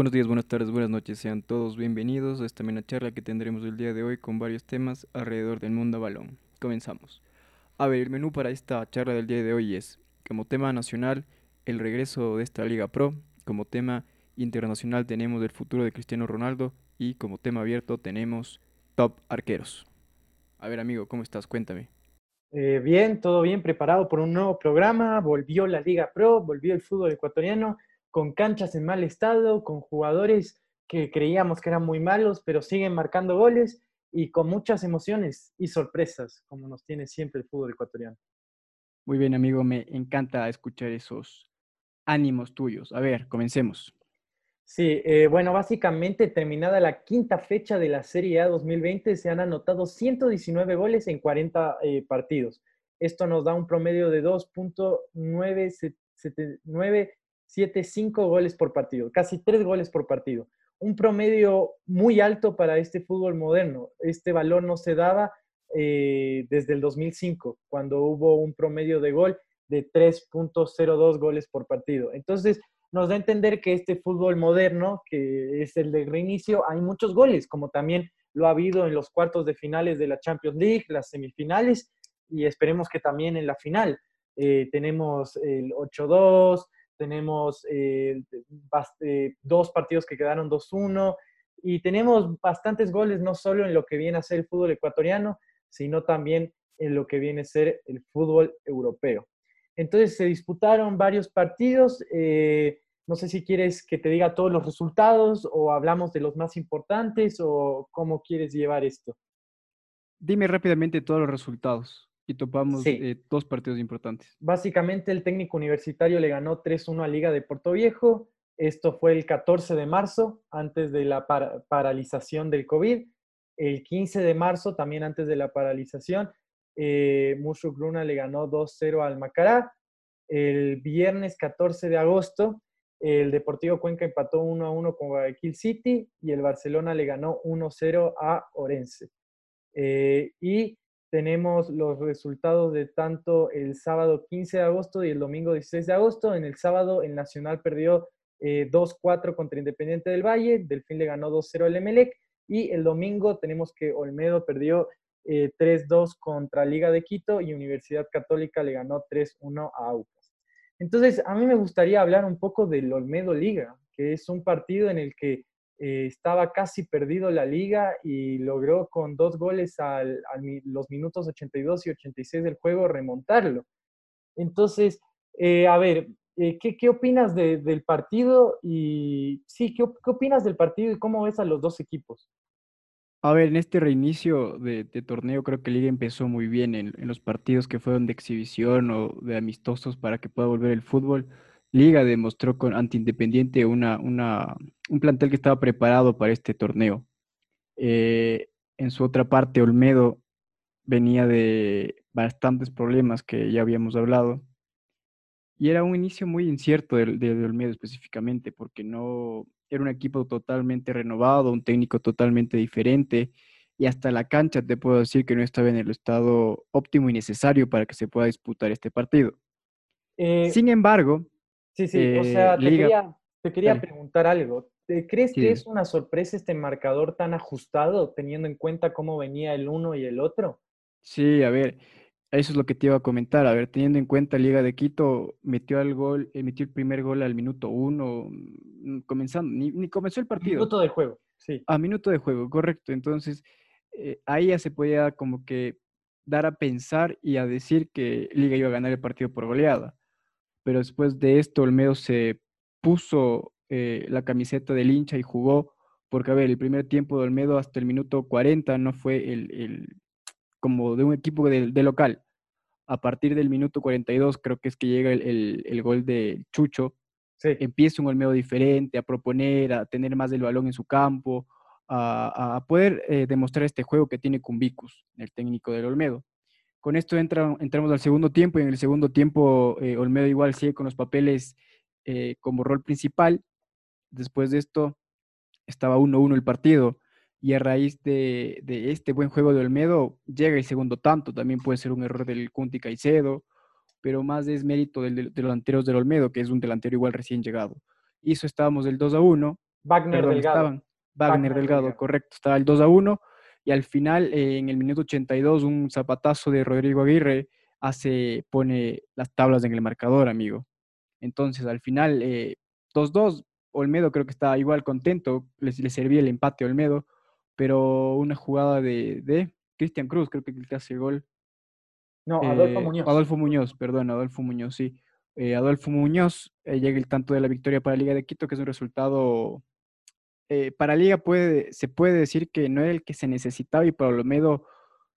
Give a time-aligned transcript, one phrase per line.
[0.00, 1.18] Buenos días, buenas tardes, buenas noches.
[1.18, 4.64] Sean todos bienvenidos a esta mena charla que tendremos el día de hoy con varios
[4.64, 6.38] temas alrededor del mundo a balón.
[6.58, 7.22] Comenzamos.
[7.76, 11.26] A ver, el menú para esta charla del día de hoy es, como tema nacional,
[11.66, 13.12] el regreso de esta Liga Pro.
[13.44, 14.06] Como tema
[14.36, 16.72] internacional tenemos el futuro de Cristiano Ronaldo.
[16.96, 18.58] Y como tema abierto tenemos
[18.94, 19.86] top arqueros.
[20.60, 21.46] A ver, amigo, ¿cómo estás?
[21.46, 21.88] Cuéntame.
[22.52, 25.20] Eh, bien, todo bien, preparado por un nuevo programa.
[25.20, 27.76] Volvió la Liga Pro, volvió el fútbol ecuatoriano
[28.10, 32.94] con canchas en mal estado, con jugadores que creíamos que eran muy malos, pero siguen
[32.94, 38.16] marcando goles y con muchas emociones y sorpresas, como nos tiene siempre el fútbol ecuatoriano.
[39.06, 41.48] Muy bien, amigo, me encanta escuchar esos
[42.04, 42.92] ánimos tuyos.
[42.92, 43.94] A ver, comencemos.
[44.64, 49.40] Sí, eh, bueno, básicamente terminada la quinta fecha de la Serie A 2020, se han
[49.40, 52.62] anotado 119 goles en 40 eh, partidos.
[53.00, 57.10] Esto nos da un promedio de 2.979
[57.50, 60.48] 7, 5 goles por partido, casi 3 goles por partido.
[60.78, 63.90] Un promedio muy alto para este fútbol moderno.
[63.98, 65.32] Este valor no se daba
[65.74, 72.12] eh, desde el 2005, cuando hubo un promedio de gol de 3.02 goles por partido.
[72.12, 72.60] Entonces,
[72.92, 77.14] nos da a entender que este fútbol moderno, que es el de reinicio, hay muchos
[77.14, 80.84] goles, como también lo ha habido en los cuartos de finales de la Champions League,
[80.88, 81.92] las semifinales,
[82.28, 83.98] y esperemos que también en la final.
[84.36, 86.64] Eh, tenemos el 8-2,
[87.00, 88.22] tenemos eh,
[89.00, 91.16] eh, dos partidos que quedaron 2-1
[91.62, 95.38] y tenemos bastantes goles no solo en lo que viene a ser el fútbol ecuatoriano,
[95.70, 99.26] sino también en lo que viene a ser el fútbol europeo.
[99.76, 102.04] Entonces se disputaron varios partidos.
[102.12, 106.36] Eh, no sé si quieres que te diga todos los resultados o hablamos de los
[106.36, 109.16] más importantes o cómo quieres llevar esto.
[110.18, 114.36] Dime rápidamente todos los resultados y topamos eh, dos partidos importantes.
[114.38, 118.30] Básicamente el técnico universitario le ganó 3-1 a Liga de Puerto Viejo.
[118.56, 121.26] Esto fue el 14 de marzo, antes de la
[121.68, 123.04] paralización del COVID.
[123.56, 126.30] El 15 de marzo, también antes de la paralización,
[126.76, 129.72] eh, Mushu le ganó 2-0 al Macará.
[130.28, 132.62] El viernes 14 de agosto,
[133.00, 138.46] el Deportivo Cuenca empató 1-1 con Guayaquil City y el Barcelona le ganó 1-0 a
[138.54, 139.08] Orense.
[139.74, 140.78] Eh, y
[141.10, 145.92] tenemos los resultados de tanto el sábado 15 de agosto y el domingo 16 de
[145.92, 146.34] agosto.
[146.34, 148.08] En el sábado el Nacional perdió
[148.40, 152.16] 2-4 eh, contra Independiente del Valle, Delfín le ganó 2-0 al Emelec
[152.48, 154.88] y el domingo tenemos que Olmedo perdió
[155.26, 160.32] 3-2 eh, contra Liga de Quito y Universidad Católica le ganó 3-1 a Aucas.
[160.78, 164.88] Entonces, a mí me gustaría hablar un poco del Olmedo Liga, que es un partido
[164.88, 165.44] en el que
[165.82, 170.02] eh, estaba casi perdido la liga y logró con dos goles a
[170.64, 173.64] los minutos 82 y 86 del juego remontarlo.
[174.36, 175.00] Entonces,
[175.38, 178.58] eh, a ver, eh, ¿qué, opinas del partido?
[178.62, 182.28] Y sí, ¿qué, opinas del partido y cómo ves a los dos equipos?
[183.22, 186.92] A ver, en este reinicio de, torneo creo que la Liga empezó muy bien en,
[186.98, 190.82] en, los partidos que fueron de exhibición o de amistosos para que pueda volver el
[190.82, 191.26] fútbol.
[191.72, 194.56] Liga demostró con ante Independiente una, una,
[194.88, 197.06] un plantel que estaba preparado para este torneo.
[197.76, 200.20] Eh, en su otra parte, Olmedo
[200.84, 204.42] venía de bastantes problemas que ya habíamos hablado.
[205.58, 210.26] Y era un inicio muy incierto de, de, Olmedo específicamente, porque no era un equipo
[210.26, 213.30] totalmente renovado, un técnico totalmente diferente,
[213.78, 217.12] y hasta la cancha te puedo decir que no estaba en el estado óptimo y
[217.12, 219.38] necesario para que se pueda disputar este partido.
[220.16, 221.26] Eh, Sin embargo,
[221.80, 224.68] Sí, sí, o sea, te quería, preguntar algo.
[225.08, 229.66] ¿Crees que es una sorpresa este marcador tan ajustado, teniendo en cuenta cómo venía el
[229.66, 230.60] uno y el otro?
[231.00, 231.78] Sí, a ver,
[232.32, 233.46] eso es lo que te iba a comentar.
[233.46, 237.22] A ver, teniendo en cuenta Liga de Quito, metió el gol, emitió el primer gol
[237.22, 240.56] al minuto uno, mm, comenzando, ni, comenzó el partido.
[240.56, 241.62] Minuto de juego, sí.
[241.66, 242.92] A minuto de juego, correcto.
[242.92, 243.42] Entonces,
[243.96, 245.78] eh, ahí ya se podía como que
[246.26, 249.94] dar a pensar y a decir que Liga iba a ganar el partido por goleada
[250.70, 252.40] pero después de esto Olmedo se
[252.80, 255.74] puso eh, la camiseta del hincha y jugó,
[256.08, 259.88] porque a ver, el primer tiempo de Olmedo hasta el minuto 40 no fue el,
[260.60, 262.22] como de un equipo de, local.
[262.86, 266.94] A partir del minuto 42 creo que es que llega el, gol de Chucho.
[267.42, 271.48] Empieza un Olmedo diferente, a proponer, a tener más del balón en su campo,
[271.88, 276.22] a, poder eh, demostrar este juego que tiene Cumbicus, el técnico del Olmedo.
[276.80, 280.54] Con esto entra, entramos al segundo tiempo y en el segundo tiempo eh, Olmedo igual
[280.54, 281.56] sigue con los papeles
[282.04, 283.42] eh, como rol principal.
[284.10, 284.98] Después de esto
[285.66, 286.98] estaba 1-1 el partido
[287.40, 291.32] y a raíz de, este buen juego de Olmedo llega el segundo tanto.
[291.32, 293.44] También puede ser un error del Cunti Caicedo,
[294.00, 297.42] pero más es mérito de, los delanteros del Olmedo, que es un delantero igual recién
[297.42, 297.76] llegado.
[298.22, 300.82] Hizo estábamos del 2 1 Wagner Delgado.
[301.14, 302.30] Wagner, Delgado, correcto.
[302.32, 303.20] Estaba el 2 a 1
[303.64, 307.48] y al final, eh, en el minuto 82, un zapatazo de Rodrigo Aguirre
[307.80, 310.66] hace, pone las tablas en el marcador, amigo.
[311.20, 312.22] Entonces, al final,
[312.94, 317.06] 2-2, eh, Olmedo creo que estaba igual contento, le, le, servía el empate a Olmedo,
[317.54, 321.24] pero una jugada de, de Cristian Cruz, creo que el hace el gol.
[322.26, 323.08] No, Adolfo eh, Muñoz.
[323.08, 324.96] Adolfo Muñoz, perdón, Adolfo Muñoz, sí.
[325.56, 328.66] Adolfo Muñoz llega el tanto de la victoria para Liga de Quito, que es un
[328.66, 329.62] resultado
[330.52, 333.92] eh, para Liga puede, se puede decir que no era el que se necesitaba y
[333.92, 334.66] para Olmedo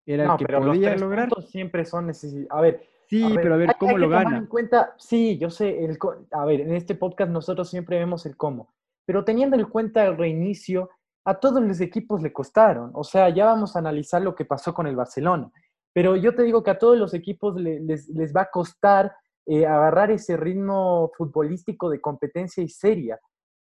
[0.04, 1.30] era el que podía lograr.
[1.46, 2.48] siempre son necesarios.
[2.50, 2.86] A ver.
[3.08, 4.36] Sí, pero a ver, ¿cómo lo gana?
[4.36, 5.98] En cuenta, sí, yo sé, el,
[6.32, 8.74] a ver, en este podcast nosotros siempre vemos el cómo,
[9.06, 10.90] pero teniendo en cuenta el reinicio,
[11.24, 12.90] a todos los equipos le costaron.
[12.94, 15.50] O sea, ya vamos a analizar lo que pasó con el Barcelona.
[15.94, 19.14] Pero yo te digo que a todos los equipos les, les, va a costar
[19.46, 23.18] eh, agarrar ese ritmo futbolístico de competencia y seria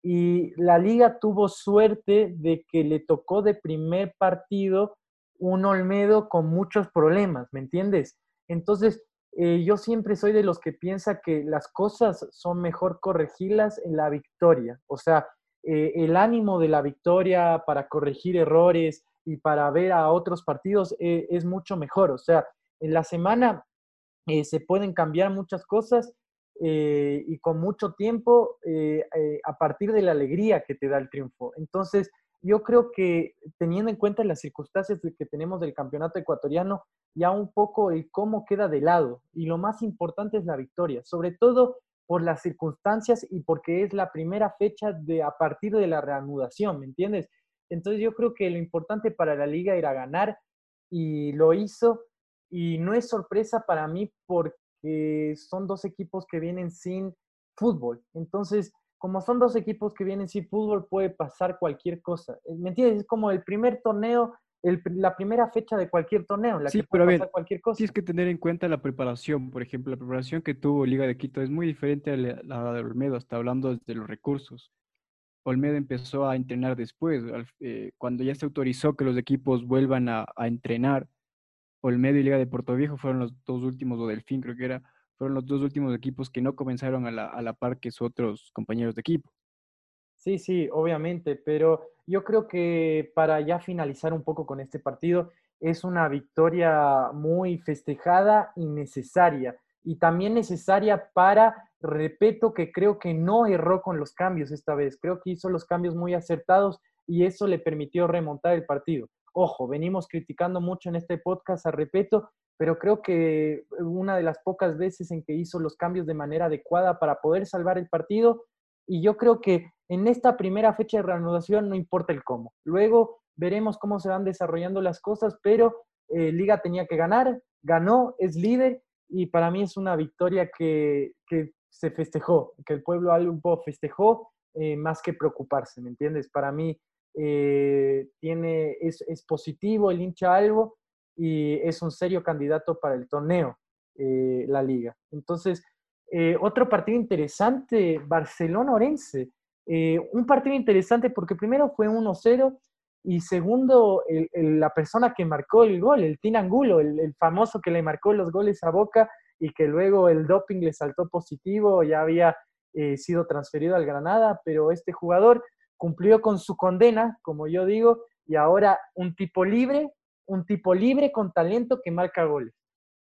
[0.03, 4.97] y la liga tuvo suerte de que le tocó de primer partido
[5.39, 8.17] un Olmedo con muchos problemas, ¿me entiendes?
[8.49, 9.03] Entonces,
[9.33, 13.97] eh, yo siempre soy de los que piensa que las cosas son mejor corregirlas en
[13.97, 15.27] la victoria, o sea,
[15.63, 20.97] eh, el ánimo de la victoria para corregir errores y para ver a otros partidos
[20.99, 22.47] eh, es mucho mejor, o sea,
[22.81, 23.65] en la semana
[24.45, 26.13] se pueden cambiar muchas cosas
[26.63, 30.99] eh, y con mucho tiempo eh, eh, a partir de la alegría que te da
[30.99, 31.53] el triunfo.
[31.57, 32.11] Entonces,
[32.43, 36.85] yo creo que teniendo en cuenta las circunstancias que tenemos del campeonato ecuatoriano,
[37.15, 39.23] ya un poco el cómo queda de lado.
[39.33, 43.95] Y lo más importante es la victoria, sobre todo por las circunstancias y porque es
[43.95, 47.29] la primera fecha de a partir de la reanudación, ¿me entiendes?
[47.71, 50.37] Entonces yo creo que lo importante para la liga era ganar
[50.91, 52.03] y lo hizo
[52.51, 54.13] y no es sorpresa para mí
[54.81, 57.15] porque son dos equipos que vienen sin
[57.57, 58.03] fútbol.
[58.15, 62.39] Entonces, como son dos equipos que vienen sin fútbol, puede pasar cualquier cosa.
[62.45, 63.01] Eh, ¿Me entiendes?
[63.01, 66.87] Es como el primer torneo, la primera fecha de cualquier torneo, en la sí, que
[66.87, 67.79] puede pasar cualquier cosa.
[67.79, 69.51] Tienes que tener en cuenta la preparación.
[69.51, 72.81] Por ejemplo, la preparación que tuvo Liga de Quito es muy diferente a la de
[72.81, 74.71] Olmedo, hasta hablando de los recursos.
[75.45, 77.25] Olmedo empezó a entrenar después,
[77.61, 81.09] eh, cuando ya se autorizó que los equipos vuelvan a entrenar
[81.81, 84.83] Olmedo y Liga de Puerto Viejo fueron los dos últimos, o Delfín creo que era,
[85.17, 88.09] fueron los dos últimos equipos que no comenzaron a la, a la par que sus
[88.09, 89.31] otros compañeros de equipo.
[90.15, 95.31] Sí, sí, obviamente, pero yo creo que para ya finalizar un poco con este partido,
[95.61, 99.57] es una victoria muy festejada y necesaria.
[99.83, 104.99] Y también necesaria para Repeto que creo que no erró con los cambios esta vez.
[105.01, 109.09] Creo que hizo los cambios muy acertados y eso le permitió remontar el partido.
[109.33, 114.39] Ojo, venimos criticando mucho en este podcast a Repeto, pero creo que una de las
[114.41, 118.45] pocas veces en que hizo los cambios de manera adecuada para poder salvar el partido.
[118.87, 122.53] Y yo creo que en esta primera fecha de reanudación no importa el cómo.
[122.65, 128.15] Luego veremos cómo se van desarrollando las cosas, pero eh, Liga tenía que ganar, ganó,
[128.19, 131.13] es líder y para mí es una victoria que,
[131.73, 136.29] se festejó, que el pueblo poco festejó eh, más que preocuparse, ¿me entiendes?
[136.29, 136.77] Para mí
[137.15, 140.79] eh, tiene, es, positivo el hincha algo
[141.17, 143.59] y es un serio candidato para el torneo,
[143.97, 144.97] eh, la liga.
[145.11, 145.63] Entonces,
[146.11, 149.31] eh, otro partido interesante, Barcelona-Orense.
[150.13, 152.59] un partido interesante porque primero fue 1-0
[153.03, 157.83] y segundo, la persona que marcó el gol, el Tinangulo, el, el famoso que le
[157.83, 162.37] marcó los goles a Boca y que luego el doping le saltó positivo, ya había
[162.97, 165.43] sido transferido al Granada, pero este jugador
[165.81, 169.91] cumplió con su condena, como yo digo, y ahora un tipo libre,
[170.27, 172.53] un tipo libre con talento que marca goles.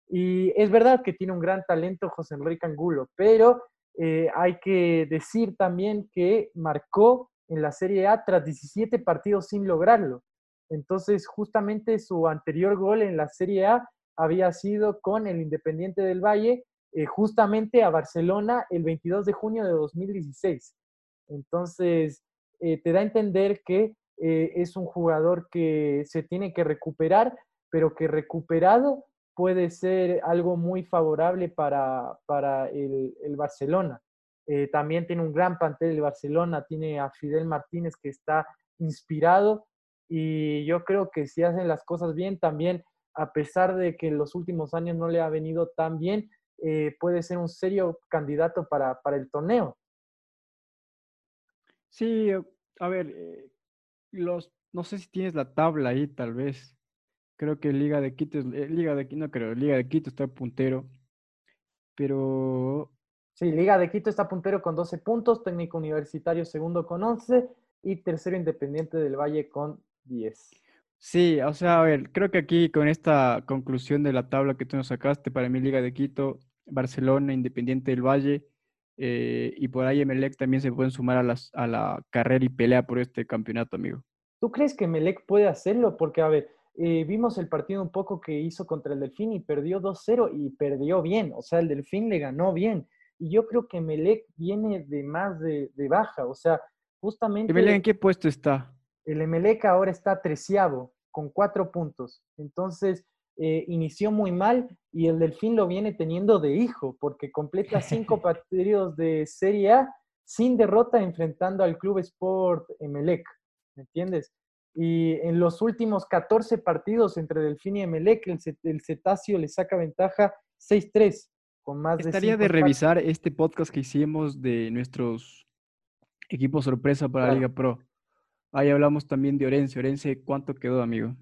[0.07, 3.63] Y es verdad que tiene un gran talento José Enrique Angulo, pero
[3.97, 9.67] eh, hay que decir también que marcó en la Serie A tras 17 partidos sin
[9.67, 10.21] lograrlo.
[10.69, 16.21] Entonces, justamente su anterior gol en la Serie A había sido con el Independiente del
[16.21, 20.75] Valle, eh, justamente a Barcelona el 22 de junio de 2016.
[21.29, 22.23] Entonces,
[22.59, 27.37] eh, te da a entender que eh, es un jugador que se tiene que recuperar,
[27.69, 32.17] pero que recuperado puede ser algo muy favorable para,
[32.73, 34.01] el, Barcelona.
[34.47, 38.45] Eh, también tiene un gran plantel el Barcelona, tiene a Fidel Martínez que está
[38.79, 39.67] inspirado
[40.09, 44.17] y yo creo que si hacen las cosas bien, también a pesar de que en
[44.17, 46.29] los últimos años no le ha venido tan bien,
[46.99, 49.78] puede ser un serio candidato para el torneo.
[51.89, 52.29] Sí,
[52.79, 53.51] a ver, eh,
[54.11, 56.77] los, no sé si tienes la tabla ahí, tal vez.
[57.35, 60.27] Creo que Liga de Quito, eh, Liga de Quito, no creo, Liga de Quito está
[60.27, 60.89] puntero,
[61.95, 62.91] pero...
[63.33, 67.49] Sí, Liga de Quito está puntero con 12 puntos, Técnico Universitario segundo con 11,
[67.83, 70.51] y tercero Independiente del Valle con 10.
[70.97, 74.65] Sí, o sea, a ver, creo que aquí con esta conclusión de la tabla que
[74.65, 78.45] tú nos sacaste, para mí Liga de Quito, Barcelona, Independiente del Valle
[79.01, 82.49] eh, y por ahí Emelec también se pueden sumar a, las, a la carrera y
[82.49, 84.03] pelea por este campeonato, amigo.
[84.41, 85.95] ¿Tú crees que Emelec puede hacerlo?
[85.95, 89.39] Porque, a ver, eh, vimos el partido un poco que hizo contra el Delfín y
[89.39, 92.89] perdió 2-0 y perdió bien, o sea, el Delfín le ganó bien.
[93.17, 96.59] Y yo creo que Emelec viene de más de, de baja, o sea,
[96.99, 97.51] justamente...
[97.51, 98.73] ¿Emelec en qué puesto está?
[99.05, 102.21] El Emelec ahora está treceavo con cuatro puntos.
[102.37, 103.05] Entonces,
[103.41, 107.79] eh, inició muy mal y el Delfín lo viene teniendo de hijo, porque completa
[108.17, 113.23] cinco partidos de Serie A sin derrota enfrentando al Club Sport Emelec,
[113.77, 114.33] ¿me entiendes?
[114.75, 120.33] Y en los últimos 14 partidos entre Delfín y Emelec, el, Cetáceo le saca ventaja
[120.59, 121.29] 6-3,
[121.63, 122.09] con más de...
[122.09, 125.47] Estaría de revisar este podcast que hicimos de nuestros
[126.27, 127.79] equipos sorpresa para la Liga Pro.
[128.51, 129.79] Ahí hablamos también de Orense.
[129.79, 131.15] Orense, ¿cuánto quedó, amigo?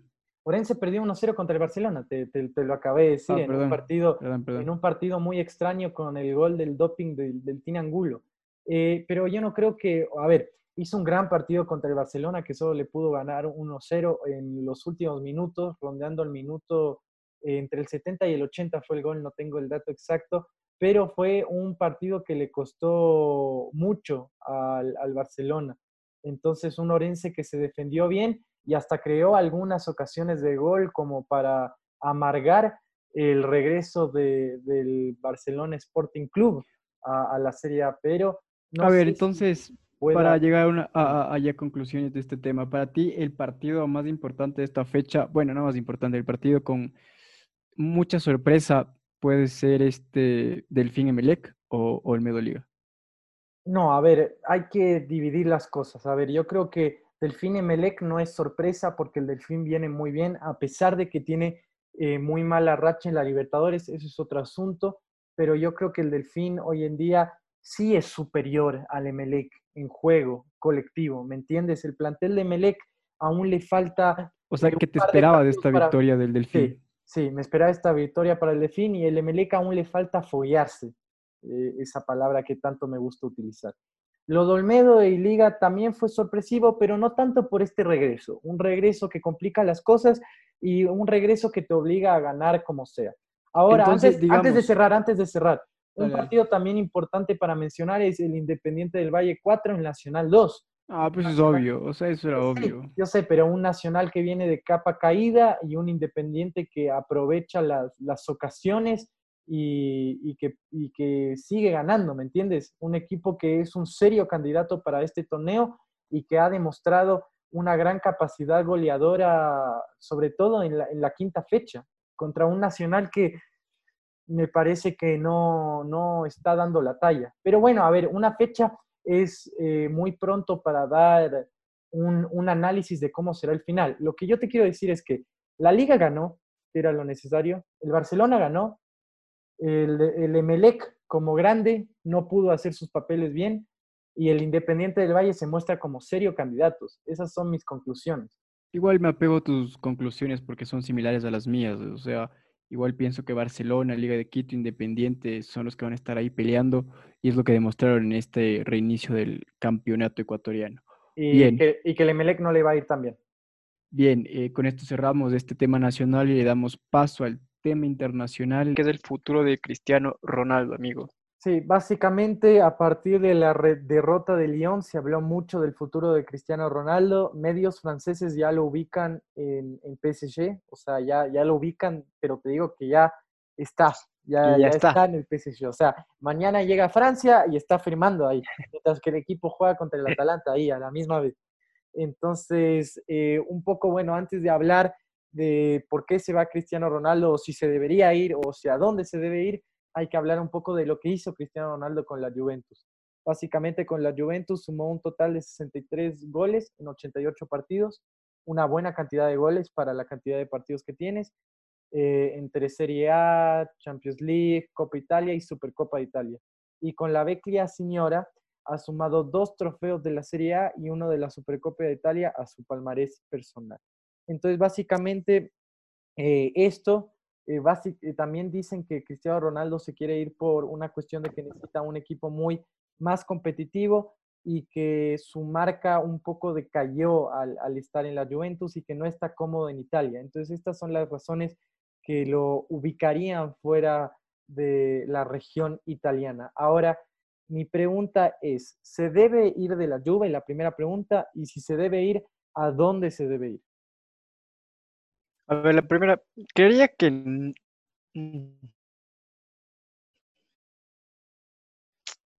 [0.48, 4.18] Orense perdió 1-0 contra el Barcelona, te, lo acabé de decir, ah, en, un partido,
[4.22, 8.24] en un partido muy extraño con el gol del doping del, del Tinangulo.
[8.66, 12.46] Eh, pero yo no creo que, a ver, hizo un gran partido contra el Barcelona
[12.46, 17.02] que solo le pudo ganar 1-0 en los últimos minutos, rondeando el minuto
[17.42, 20.48] eh, entre el 70 y el 80 fue el gol, no tengo el dato exacto,
[20.78, 25.76] pero fue un partido que le costó mucho al, al Barcelona.
[26.24, 31.26] Entonces, un Orense que se defendió bien y hasta creó algunas ocasiones de gol como
[31.26, 32.78] para amargar
[33.14, 36.66] el regreso del Barcelona Sporting Club
[37.02, 37.98] a, la Serie A.
[38.04, 38.42] Pero
[38.80, 43.88] a ver, entonces, para llegar a, a, conclusiones de este tema, para ti el partido
[43.88, 46.94] más importante de esta fecha, bueno, no más importante, el partido con
[47.78, 52.68] mucha sorpresa puede ser este Delfín Emelec o, o el Medoliga.
[53.64, 56.06] No, a ver, hay que dividir las cosas.
[56.06, 60.12] A ver, yo creo que Delfín Emelec no es sorpresa porque el Delfín viene muy
[60.12, 64.20] bien, a pesar de que tiene eh, muy mala racha en la Libertadores, eso es
[64.20, 65.00] otro asunto,
[65.36, 69.88] pero yo creo que el Delfín hoy en día sí es superior al Emelec en
[69.88, 71.86] juego colectivo, ¿me entiendes?
[71.86, 72.78] El plantel de Emelec
[73.20, 74.34] aún le falta...
[74.50, 76.62] O sea, ¿qué te esperaba de, esta victoria del Delfín?
[76.62, 80.22] Sí, sí, me esperaba esta victoria para el Delfín y el Emelec aún le falta
[80.22, 80.94] follarse.
[81.44, 83.74] Eh, esa palabra que tanto me gusta utilizar.
[84.28, 88.42] Lo de Olmedo y Liga también fue sorpresivo, pero no tanto por este regreso.
[88.44, 90.22] Un regreso que complica las cosas
[90.60, 93.14] y un regreso que te obliga a ganar como sea.
[93.54, 95.62] Ahora, antes, antes, de cerrar, antes de cerrar,
[95.96, 100.68] un partido también importante para mencionar es el Independiente del Valle 4 en Nacional 2.
[100.90, 102.84] Ah, pues es obvio, o sea, eso era obvio.
[102.96, 107.62] Yo sé, pero un Nacional que viene de capa caída y un Independiente que aprovecha
[107.62, 109.10] las, las ocasiones
[109.48, 112.76] y, que, sigue ganando, ¿me entiendes?
[112.80, 117.76] Un equipo que es un serio candidato para este torneo y que ha demostrado una
[117.76, 121.86] gran capacidad goleadora, sobre todo en la, quinta fecha,
[122.16, 123.40] contra un Nacional que
[124.28, 127.34] me parece que no, no, está dando la talla.
[127.42, 131.48] Pero bueno, a ver, una fecha es eh, muy pronto para dar
[131.92, 133.96] un, análisis de cómo será el final.
[134.00, 135.24] Lo que yo te quiero decir es que
[135.58, 136.40] la liga ganó,
[136.74, 138.80] era lo necesario, el Barcelona ganó,
[139.58, 143.68] el, el Emelec como grande no pudo hacer sus papeles bien
[144.16, 147.00] y el Independiente del Valle se muestra como serio candidatos.
[147.06, 148.38] Esas son mis conclusiones.
[148.74, 151.80] Igual me apego a tus conclusiones porque son similares a las mías.
[151.80, 152.32] O sea,
[152.70, 156.30] igual pienso que Barcelona, Liga de Quito, Independiente son los que van a estar ahí
[156.30, 156.86] peleando
[157.22, 160.82] y es lo que demostraron en este reinicio del campeonato ecuatoriano.
[161.16, 161.58] Y, Bien.
[161.58, 163.18] Que, y que el Emelec no le va a ir tan bien.
[163.90, 168.74] Bien, eh, con esto cerramos este tema nacional y le damos paso al tema internacional,
[168.76, 171.10] que es el futuro de Cristiano Ronaldo, amigo.
[171.40, 176.26] Sí, básicamente a partir de la derrota de Lyon se habló mucho del futuro de
[176.26, 177.32] Cristiano Ronaldo.
[177.36, 182.50] Medios franceses ya lo ubican en, PSG, o sea, ya, ya lo ubican, pero te
[182.50, 183.14] digo que ya
[183.56, 185.06] está, ya, ya, está.
[185.06, 185.68] en el PSG.
[185.68, 189.76] O sea, mañana llega a Francia y está firmando ahí, mientras que el equipo juega
[189.76, 191.36] contra el Atalanta ahí a la misma vez.
[191.94, 194.96] Entonces, eh, un poco, bueno, antes de hablar
[195.38, 198.78] de por qué se va Cristiano Ronaldo, o si se debería ir, o si a
[198.78, 199.64] dónde se debe ir,
[199.94, 202.88] hay que hablar un poco de lo que hizo Cristiano Ronaldo con la Juventus.
[203.24, 208.02] Básicamente con la Juventus sumó un total de 63 goles en 88 partidos,
[208.46, 211.32] una buena cantidad de goles para la cantidad de partidos que tienes,
[211.92, 216.40] eh, entre Serie A, Champions League, Copa Italia y Supercopa de Italia.
[216.82, 218.28] Y con la Vecchia Signora
[218.66, 222.34] ha sumado dos trofeos de la Serie A y uno de la Supercopa de Italia
[222.36, 223.80] a su palmarés personal.
[224.28, 225.52] Entonces, básicamente,
[226.18, 227.14] eh, esto,
[227.48, 227.62] eh,
[228.02, 231.82] eh, también dicen que Cristiano Ronaldo se quiere ir por una cuestión de que necesita
[231.82, 232.62] un equipo muy
[233.00, 238.76] más competitivo y que su marca un poco decayó al, al, estar en la Juventus
[238.78, 240.20] y que no está cómodo en Italia.
[240.20, 241.58] Entonces estas son las razones
[242.02, 244.14] que lo ubicarían fuera
[244.48, 246.52] de la región italiana.
[246.56, 246.98] Ahora,
[247.50, 250.30] mi pregunta es, ¿se debe ir de la Juve?
[250.30, 252.24] La primera pregunta, y si se debe ir,
[252.56, 253.62] ¿a dónde se debe ir?
[255.50, 256.22] A ver, la primera,
[256.54, 257.54] quería que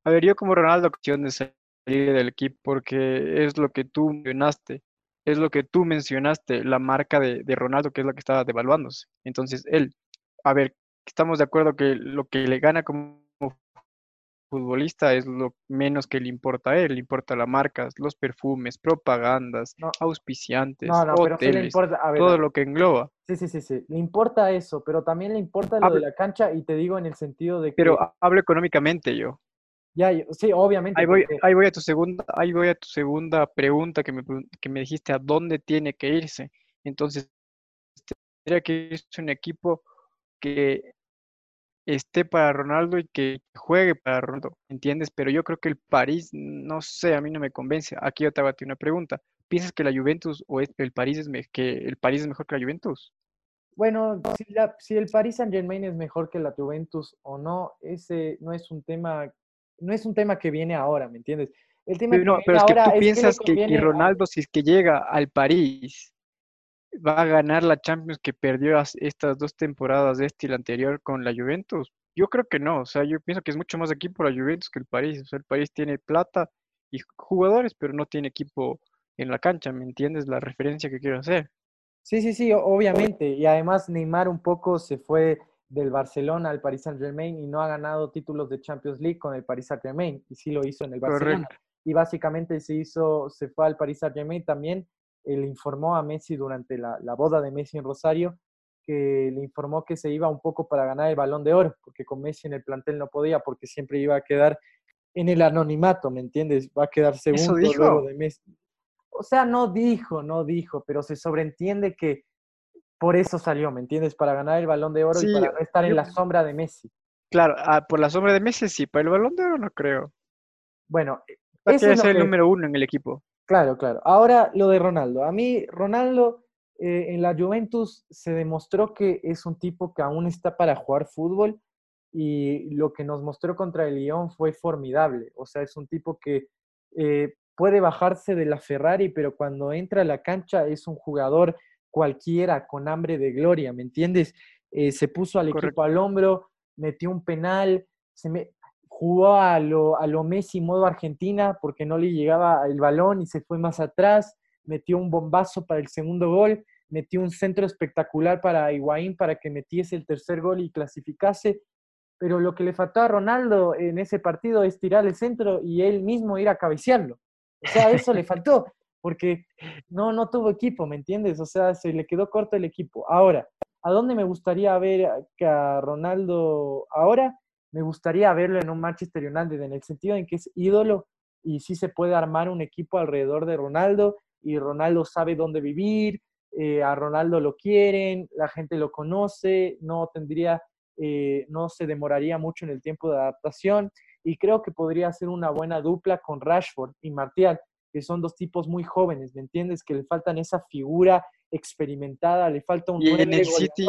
[0.05, 1.55] A ver, yo como Ronaldo, cuestión de salir
[1.87, 4.83] del equipo, porque es lo que tú mencionaste,
[5.25, 9.07] es lo que tú mencionaste, la marca de, Ronaldo, que es la que estaba devaluándose.
[9.25, 9.95] Entonces, él,
[10.45, 10.75] a ver,
[11.07, 13.23] estamos de acuerdo que lo que le gana como
[14.49, 18.79] futbolista es lo menos que le importa a él, le importa las marcas, los perfumes,
[18.79, 23.11] propagandas, auspiciantes, hoteles, todo lo que engloba.
[23.27, 26.53] Sí, sí, sí, sí, le importa eso, pero también le importa lo de la cancha
[26.53, 27.77] y te digo en el sentido de que...
[27.77, 29.41] Pero hablo económicamente yo.
[29.95, 31.01] Ya, sí, obviamente.
[31.01, 34.23] Ahí voy, ahí voy a tu segunda, ahí voy a tu segunda pregunta que me,
[34.61, 36.53] que me dijiste a dónde tiene que irse.
[36.85, 37.29] Entonces,
[38.45, 39.83] tendría que irse un equipo
[40.41, 40.95] que
[41.95, 45.11] esté para Ronaldo y que juegue para Ronaldo, ¿entiendes?
[45.11, 47.97] Pero yo creo que el París, no sé, a mí no me convence.
[48.01, 49.21] Aquí yo te hago una pregunta.
[49.49, 52.63] ¿Piensas que la Juventus o el París es que el París es mejor que la
[52.63, 53.13] Juventus?
[53.75, 54.45] Bueno, si,
[54.79, 58.71] si el París Saint Germain es mejor que la Juventus o no, ese no es
[58.71, 59.33] un tema
[59.81, 61.51] no es un tema que viene ahora, ¿me entiendes?
[61.87, 66.13] El tema pero, es que tú piensas que, Ronaldo, si es que llega al París,
[66.95, 71.01] va a ganar la Champions que perdió estas dos temporadas de este y la anterior
[71.03, 71.93] con la Juventus.
[72.17, 74.71] Yo creo que no, o sea, yo pienso que es mucho más equipo la Juventus
[74.71, 75.23] que el París.
[75.23, 76.51] O sea, el París tiene plata
[76.91, 78.81] y jugadores, pero no tiene equipo
[79.17, 80.27] en la cancha, ¿me entiendes?
[80.27, 81.51] La referencia que quiero hacer.
[82.03, 83.29] Sí, sí, sí, obviamente.
[83.29, 87.61] Y además Neymar un poco se fue del Barcelona al Paris Saint Germain y no
[87.61, 90.85] ha ganado títulos de Champions League con el Paris Saint Germain y sí lo hizo
[90.85, 91.47] en el Barcelona.
[91.85, 94.89] Y básicamente se hizo, se fue al Paris Saint Germain también,
[95.37, 98.39] le informó a Messi durante la, boda de Messi en Rosario
[98.85, 102.07] que le informó que se iba un poco para ganar el balón de oro, porque
[102.07, 104.59] con Messi en el plantel no podía, porque siempre iba a quedar
[105.15, 106.71] en el anonimato, ¿me entiendes?
[106.77, 108.57] Va a quedar segundo luego de Messi.
[109.11, 112.25] O sea, no dijo, no dijo, pero se sobreentiende que
[112.99, 114.15] por eso salió, ¿me entiendes?
[114.15, 116.91] Para ganar el balón de oro y para no estar en la sombra de Messi.
[117.31, 120.13] Claro, ah, por la sombra de Messi sí, pero el balón de oro no creo.
[120.89, 121.23] Bueno,
[121.67, 123.23] ese es el número uno en el equipo.
[123.49, 124.03] Claro, claro.
[124.05, 125.25] Ahora lo de Ronaldo.
[125.25, 126.45] A mí, Ronaldo
[126.79, 131.07] eh, en la Juventus se demostró que es un tipo que aún está para jugar
[131.07, 131.59] fútbol
[132.13, 135.33] y lo que nos mostró contra el Lyon fue formidable.
[135.35, 136.49] O sea, es un tipo que
[136.95, 141.57] eh, puede bajarse de la Ferrari, pero cuando entra a la cancha es un jugador
[141.91, 144.35] cualquiera con hambre de gloria, ¿me entiendes?
[144.71, 148.51] Eh, se puso al equipo al hombro, metió un penal, se me,
[148.99, 153.27] jugó a lo, a lo Messi modo Argentina porque no le llegaba el balón y
[153.27, 158.41] se fue más atrás, metió un bombazo para el segundo gol, metió un centro espectacular
[158.41, 161.61] para Higuaín para que metiese el tercer gol y clasificase,
[162.19, 165.83] pero lo que le faltó a Ronaldo en ese partido es tirar el centro y
[165.83, 167.21] él mismo ir a cabecearlo.
[167.63, 168.67] O sea, eso le faltó
[169.01, 169.47] porque
[169.89, 171.39] no, no tuvo equipo, ¿me entiendes?
[171.39, 173.09] O sea, se le quedó corto el equipo.
[173.09, 173.49] Ahora,
[173.81, 175.09] ¿a dónde me gustaría ver
[175.41, 177.39] a Ronaldo ahora?
[177.73, 181.07] Me gustaría verlo en un Manchester United, en el sentido en que es ídolo
[181.43, 186.21] y sí se puede armar un equipo alrededor de Ronaldo y Ronaldo sabe dónde vivir,
[186.53, 190.63] eh, a Ronaldo lo quieren, la gente lo conoce, no tendría,
[190.97, 193.91] eh, no se demoraría mucho en el tiempo de adaptación
[194.25, 197.61] y creo que podría ser una buena dupla con Rashford y Martial
[197.93, 199.83] que son dos tipos muy jóvenes, ¿me entiendes?
[199.83, 203.03] Que le faltan esa figura experimentada, le falta un...
[203.03, 203.89] ¿Y en el City?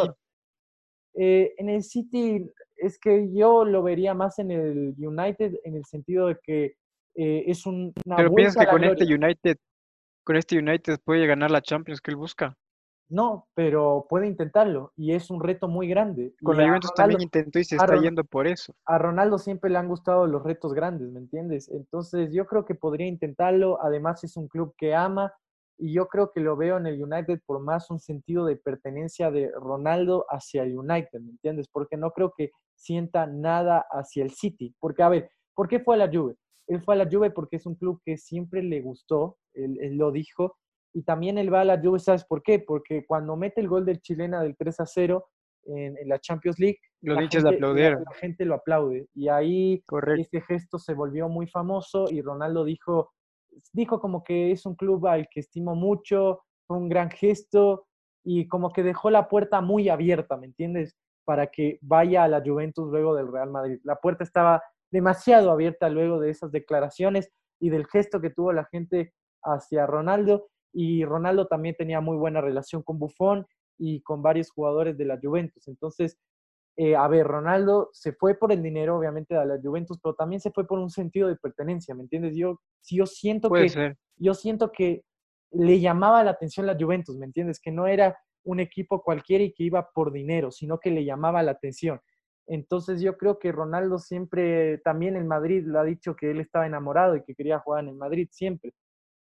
[1.15, 5.85] Eh, en el City es que yo lo vería más en el United en el
[5.85, 6.75] sentido de que
[7.15, 9.57] eh, es un, una Pero piensas que con este United,
[10.23, 12.55] con este United puede ganar la Champions que él busca.
[13.09, 16.35] No, pero puede intentarlo y es un reto muy grande.
[16.43, 18.75] Con la Juventus también intentó y se está yendo por eso.
[18.85, 21.69] A Ronaldo siempre le han gustado los retos grandes, ¿me entiendes?
[21.69, 23.81] Entonces yo creo que podría intentarlo.
[23.81, 25.33] Además es un club que ama
[25.79, 29.31] y yo creo que lo veo en el United por más un sentido de pertenencia
[29.31, 31.67] de Ronaldo hacia el United, ¿me entiendes?
[31.71, 34.75] Porque no creo que sienta nada hacia el City.
[34.79, 36.35] Porque, a ver, ¿por qué fue a la Juve?
[36.67, 40.11] Él fue a la Juve porque es un club que siempre le gustó, él lo
[40.11, 40.57] dijo,
[40.93, 42.59] y también él va a la Juve, ¿sabes por qué?
[42.59, 45.25] Porque cuando mete el gol del chilena del 3 a 0
[45.65, 48.03] en, la Champions League, Los la, gente, aplaudieron.
[48.03, 49.07] La, gente lo aplaude.
[49.13, 49.83] Y ahí
[50.17, 53.11] este gesto se volvió muy famoso y Ronaldo dijo,
[53.73, 57.87] dijo como que es un club al que estimo mucho, fue un gran gesto
[58.23, 60.95] y como que dejó la puerta muy abierta, ¿me entiendes?
[61.25, 63.79] Para que vaya a la Juventus luego del Real Madrid.
[63.83, 68.65] La puerta estaba demasiado abierta luego de esas declaraciones y del gesto que tuvo la
[68.65, 70.49] gente hacia Ronaldo.
[70.73, 73.45] Y Ronaldo también tenía muy buena relación con Buffon
[73.77, 75.67] y con varios jugadores de la Juventus.
[75.67, 76.17] Entonces,
[76.81, 80.39] eh, a ver, Ronaldo se fue por el dinero, obviamente, a la Juventus, pero también
[80.39, 82.37] se fue por un sentido de pertenencia, ¿me entiendes?
[82.37, 85.03] Yo, yo siento que yo siento que
[85.51, 87.59] le llamaba la atención la Juventus, ¿me entiendes?
[87.59, 91.43] Que no era un equipo cualquiera y que iba por dinero, sino que le llamaba
[91.43, 91.99] la atención.
[92.47, 96.65] Entonces yo creo que Ronaldo siempre, también en Madrid, lo ha dicho que él estaba
[96.65, 98.73] enamorado y que quería jugar en el Madrid siempre.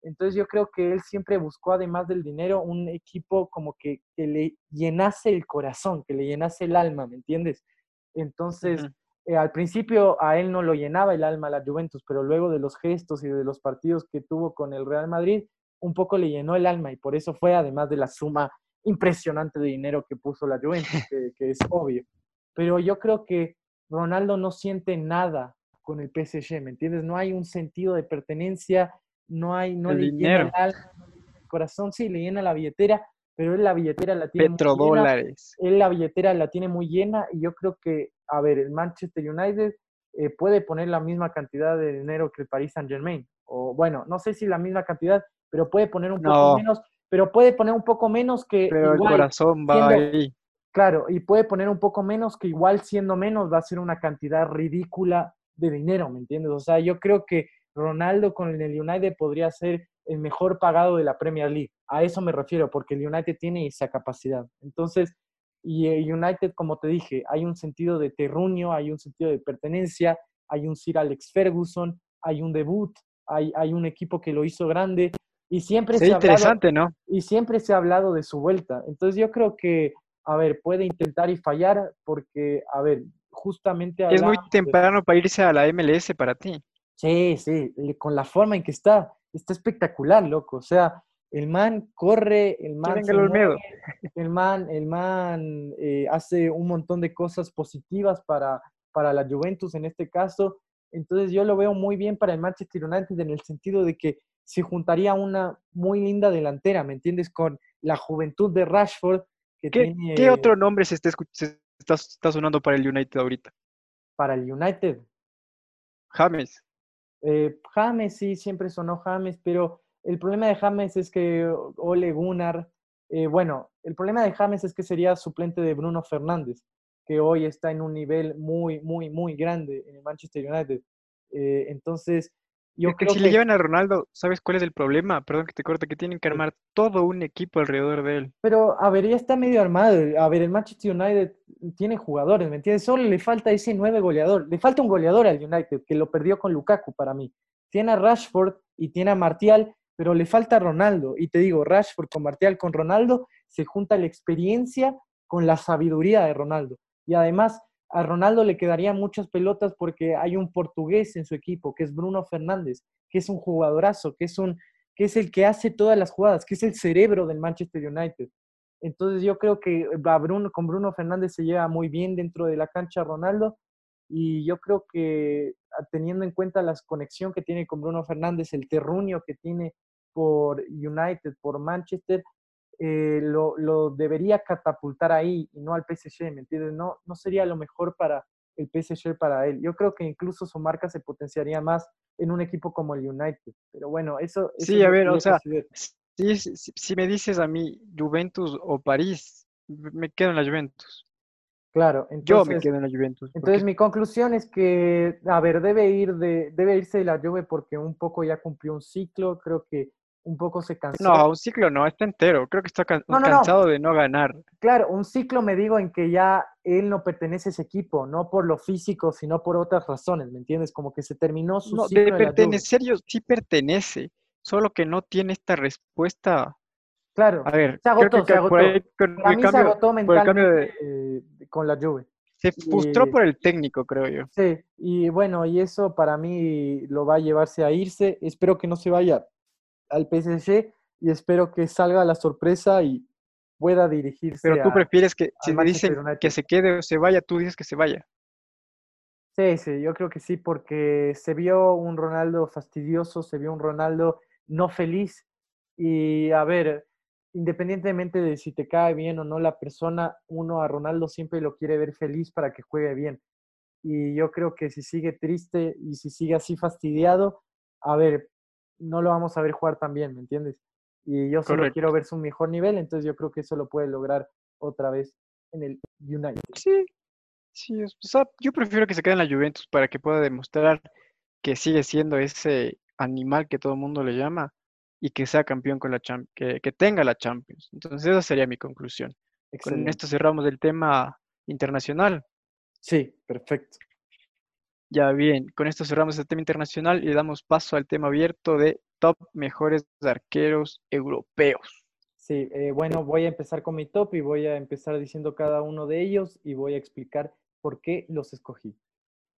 [0.04, 4.54] Entonces yo creo que él siempre buscó, además del dinero, un equipo como que, le
[4.70, 7.64] llenase el corazón, que le llenase el alma, ¿me entiendes?
[8.14, 8.86] Entonces,
[9.24, 12.58] eh, al principio a él no lo llenaba el alma la Juventus, pero luego de
[12.58, 15.44] los gestos y de los partidos que tuvo con el Real Madrid,
[15.80, 18.52] un poco le llenó el alma y por eso fue, además de la suma
[18.84, 20.90] impresionante de dinero que puso la Juventus,
[21.38, 22.04] que, es obvio.
[22.54, 23.56] Pero yo creo que
[23.88, 27.04] Ronaldo no siente nada con el PSG, ¿me entiendes?
[27.04, 28.94] No hay un sentido de pertenencia,
[29.28, 30.92] no hay, no le llena el alma,
[31.40, 33.06] el corazón, sí, le llena la billetera,
[33.36, 35.56] pero él la billetera la tiene Petrodólares.
[35.58, 39.28] Él la billetera la tiene muy llena y yo creo que, a ver, el Manchester
[39.28, 39.74] United
[40.14, 43.26] eh, puede poner la misma cantidad de dinero que el Paris Saint Germain.
[43.46, 46.80] O bueno, no sé si la misma cantidad, pero puede poner un poco menos
[47.14, 48.66] pero puede poner un poco menos que...
[48.68, 50.34] Pero el corazón va ahí.
[50.72, 54.00] Claro, y puede poner un poco menos que igual siendo menos va a ser una
[54.00, 56.50] cantidad ridícula de dinero, ¿me entiendes?
[56.50, 61.04] O sea, yo creo que Ronaldo con el United podría ser el mejor pagado de
[61.04, 61.70] la Premier League.
[61.88, 64.46] A eso me refiero, porque el United tiene esa capacidad.
[64.62, 65.14] Entonces,
[65.62, 69.38] y el United, como te dije, hay un sentido de terruño, hay un sentido de
[69.38, 72.94] pertenencia, hay un Sir Alex Ferguson, hay un debut,
[73.26, 75.10] hay, hay un equipo que lo hizo grande,
[75.54, 76.88] y siempre se interesante, ¿no?
[77.06, 78.82] Y siempre se ha hablado de su vuelta.
[78.88, 79.92] Entonces yo creo que,
[80.24, 84.04] a ver, puede intentar y fallar porque, a ver, justamente...
[84.10, 86.60] Es muy temprano para irse a la MLS para ti.
[86.96, 90.58] Sí, sí, con la forma en que está, está espectacular, loco.
[90.58, 93.02] O sea, el man corre, el man...
[94.14, 99.74] el man, el man eh, hace un montón de cosas positivas para, para la Juventus
[99.74, 100.60] en este caso.
[100.92, 104.18] Entonces yo lo veo muy bien para el Manchester United en el sentido de que
[104.44, 107.30] se juntaría una muy linda delantera, ¿me entiendes?
[107.30, 109.22] Con la juventud de Rashford.
[109.60, 111.10] Que ¿Qué, ¿Qué otro nombre se está,
[111.78, 113.50] está, sonando para el United ahorita?
[114.16, 115.00] Para el United.
[116.10, 116.62] James.
[117.26, 122.68] Eh, James sí, siempre sonó James, pero el problema de James es que Ole Gunnar,
[123.08, 126.62] eh, bueno, el problema de James es que sería suplente de Bruno Fernández,
[127.06, 130.82] que hoy está en un nivel muy, muy, muy grande en el Manchester United.
[131.30, 132.30] Eh, entonces,
[132.76, 135.20] yo que si le llevan a Ronaldo, ¿sabes cuál es el problema?
[135.20, 138.32] Perdón que te corte, que tienen que armar todo un equipo alrededor de él.
[138.40, 140.02] Pero, a ver, ya está medio armado.
[140.18, 141.32] A ver, el Manchester United
[141.76, 142.84] tiene jugadores, ¿me entiendes?
[142.84, 144.48] Solo le falta ese nueve goleador.
[144.48, 147.32] Le falta un goleador al United, que lo perdió con Lukaku para mí.
[147.70, 151.14] Tiene a Rashford y tiene a Martial, pero le falta a Ronaldo.
[151.16, 156.24] Y te digo, Rashford con Martial, con Ronaldo, se junta la experiencia con la sabiduría
[156.24, 156.76] de Ronaldo.
[157.06, 161.74] Y además, a Ronaldo le quedarían muchas pelotas porque hay un portugués en su equipo,
[161.74, 164.58] que es Bruno Fernández, que es un jugadorazo, que es, un,
[164.96, 168.28] que es el que hace todas las jugadas, que es el cerebro del Manchester United.
[168.80, 169.88] Entonces yo creo que
[170.20, 173.56] Bruno, con Bruno Fernández se lleva muy bien dentro de la cancha Ronaldo
[174.08, 175.54] y yo creo que
[175.90, 179.74] teniendo en cuenta la conexión que tiene con Bruno Fernández, el terruño que tiene
[180.12, 182.22] por United, por Manchester,
[182.78, 186.72] eh, lo, lo, debería catapultar ahí y no al PSG, ¿me entiendes?
[186.72, 188.24] No, no sería lo mejor para
[188.56, 189.60] el PSG para él.
[189.62, 193.52] Yo creo que incluso su marca se potenciaría más en un equipo como el United.
[193.72, 194.52] Pero bueno, eso...
[194.58, 195.38] sí, a ver, o sea,
[196.16, 201.08] si, si, me dices a mí Juventus o París, me quedo en la Juventus.
[201.72, 203.30] Claro, entonces, yo me quedo en la Juventus.
[203.34, 207.42] Entonces mi conclusión es que, a ver, debe ir de, debe irse de la Juve
[207.42, 209.40] porque un poco ya cumplió un ciclo.
[209.40, 209.90] Creo que
[210.24, 211.02] un poco se cansó.
[211.02, 212.48] No, un ciclo no, está entero.
[212.48, 214.34] Creo que está cansado de no ganar.
[214.58, 218.30] Claro, un ciclo me digo en que ya él no pertenece a ese equipo, no
[218.30, 220.72] por lo físico, sino por otras razones, ¿me entiendes?
[220.72, 222.04] Como que se terminó su no, ciclo.
[222.04, 224.10] De pertenecer, yo sí pertenece,
[224.42, 226.56] solo que no tiene esta respuesta.
[227.14, 228.56] Claro, a ver, se agotó, se agotó.
[228.96, 232.06] Para mí se agotó mentalmente eh, con la Juve.
[232.36, 234.24] Se frustró por el técnico, creo yo.
[234.32, 238.18] Sí, y bueno, y eso para mí lo va a llevarse a irse.
[238.20, 239.24] Espero que no se vaya
[239.94, 243.06] al PSG y espero que salga la sorpresa y
[243.58, 244.48] pueda dirigirse.
[244.48, 247.56] Pero tú prefieres que, si me dicen que se quede o se vaya, tú dices
[247.56, 248.06] que se vaya.
[249.36, 253.58] Sí, sí, yo creo que sí, porque se vio un Ronaldo fastidioso, se vio un
[253.58, 255.26] Ronaldo no feliz.
[255.76, 256.86] Y a ver,
[257.32, 261.56] independientemente de si te cae bien o no la persona, uno a Ronaldo siempre lo
[261.56, 263.20] quiere ver feliz para que juegue bien.
[263.82, 267.42] Y yo creo que si sigue triste y si sigue así fastidiado,
[267.80, 268.30] a ver,
[268.78, 270.56] no lo vamos a ver jugar tan bien, ¿me entiendes?
[271.04, 273.88] Y yo solo quiero ver su mejor nivel, entonces yo creo que eso lo puede
[273.88, 275.14] lograr otra vez
[275.52, 276.40] en el United.
[276.54, 276.86] Sí,
[277.52, 280.80] sí, o sea, yo prefiero que se quede en la Juventus para que pueda demostrar
[281.42, 284.54] que sigue siendo ese animal que todo el mundo le llama
[285.00, 287.68] y que sea campeón con la Champions, que, tenga la Champions.
[287.72, 289.14] Entonces esa sería mi conclusión.
[289.62, 292.24] Con esto cerramos el tema internacional.
[292.80, 293.78] Sí, perfecto.
[294.90, 298.80] Ya bien, con esto cerramos el tema internacional y damos paso al tema abierto de
[298.98, 301.84] top mejores arqueros europeos.
[302.16, 305.62] Sí, eh, bueno, voy a empezar con mi top y voy a empezar diciendo cada
[305.62, 308.74] uno de ellos y voy a explicar por qué los escogí.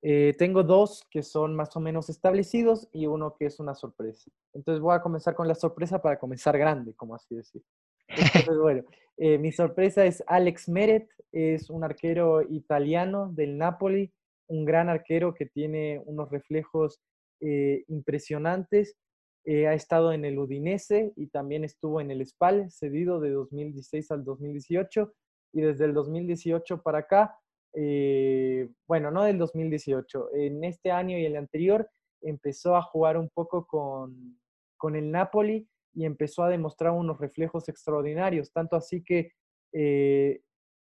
[0.02, 4.30] Eh, tengo dos que son más o menos establecidos y uno que es una sorpresa.
[4.52, 7.62] Entonces voy a comenzar con la sorpresa para comenzar grande, como así decir.
[8.06, 8.84] Entonces, bueno,
[9.16, 14.12] eh, mi sorpresa es Alex Meret, es un arquero italiano del Napoli,
[14.48, 17.00] un gran arquero que tiene unos reflejos
[17.40, 18.96] eh, impresionantes.
[19.46, 24.24] ha estado en el Udinese y también estuvo en el Spal, cedido de 2016 al
[24.24, 25.12] 2018
[25.52, 27.36] y desde el 2018 para acá
[27.78, 31.90] eh, bueno, no del 2018, en este año y el anterior
[32.22, 34.40] empezó a jugar un poco con,
[34.78, 39.32] con el Napoli y empezó a demostrar unos reflejos extraordinarios, tanto así que
[39.74, 40.40] eh,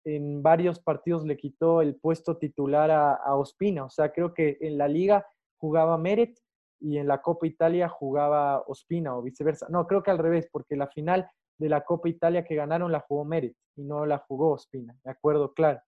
[0.05, 4.79] en varios partidos le quitó el puesto titular a, Ospina, o sea, creo que en
[4.79, 6.39] la liga jugaba Meret
[6.81, 9.67] y en la Copa Italia jugaba Ospina o viceversa.
[9.69, 13.01] No, creo que al revés, porque la final de la Copa Italia que ganaron la
[13.01, 15.81] jugó Meret y no la jugó Ospina, de acuerdo, claro.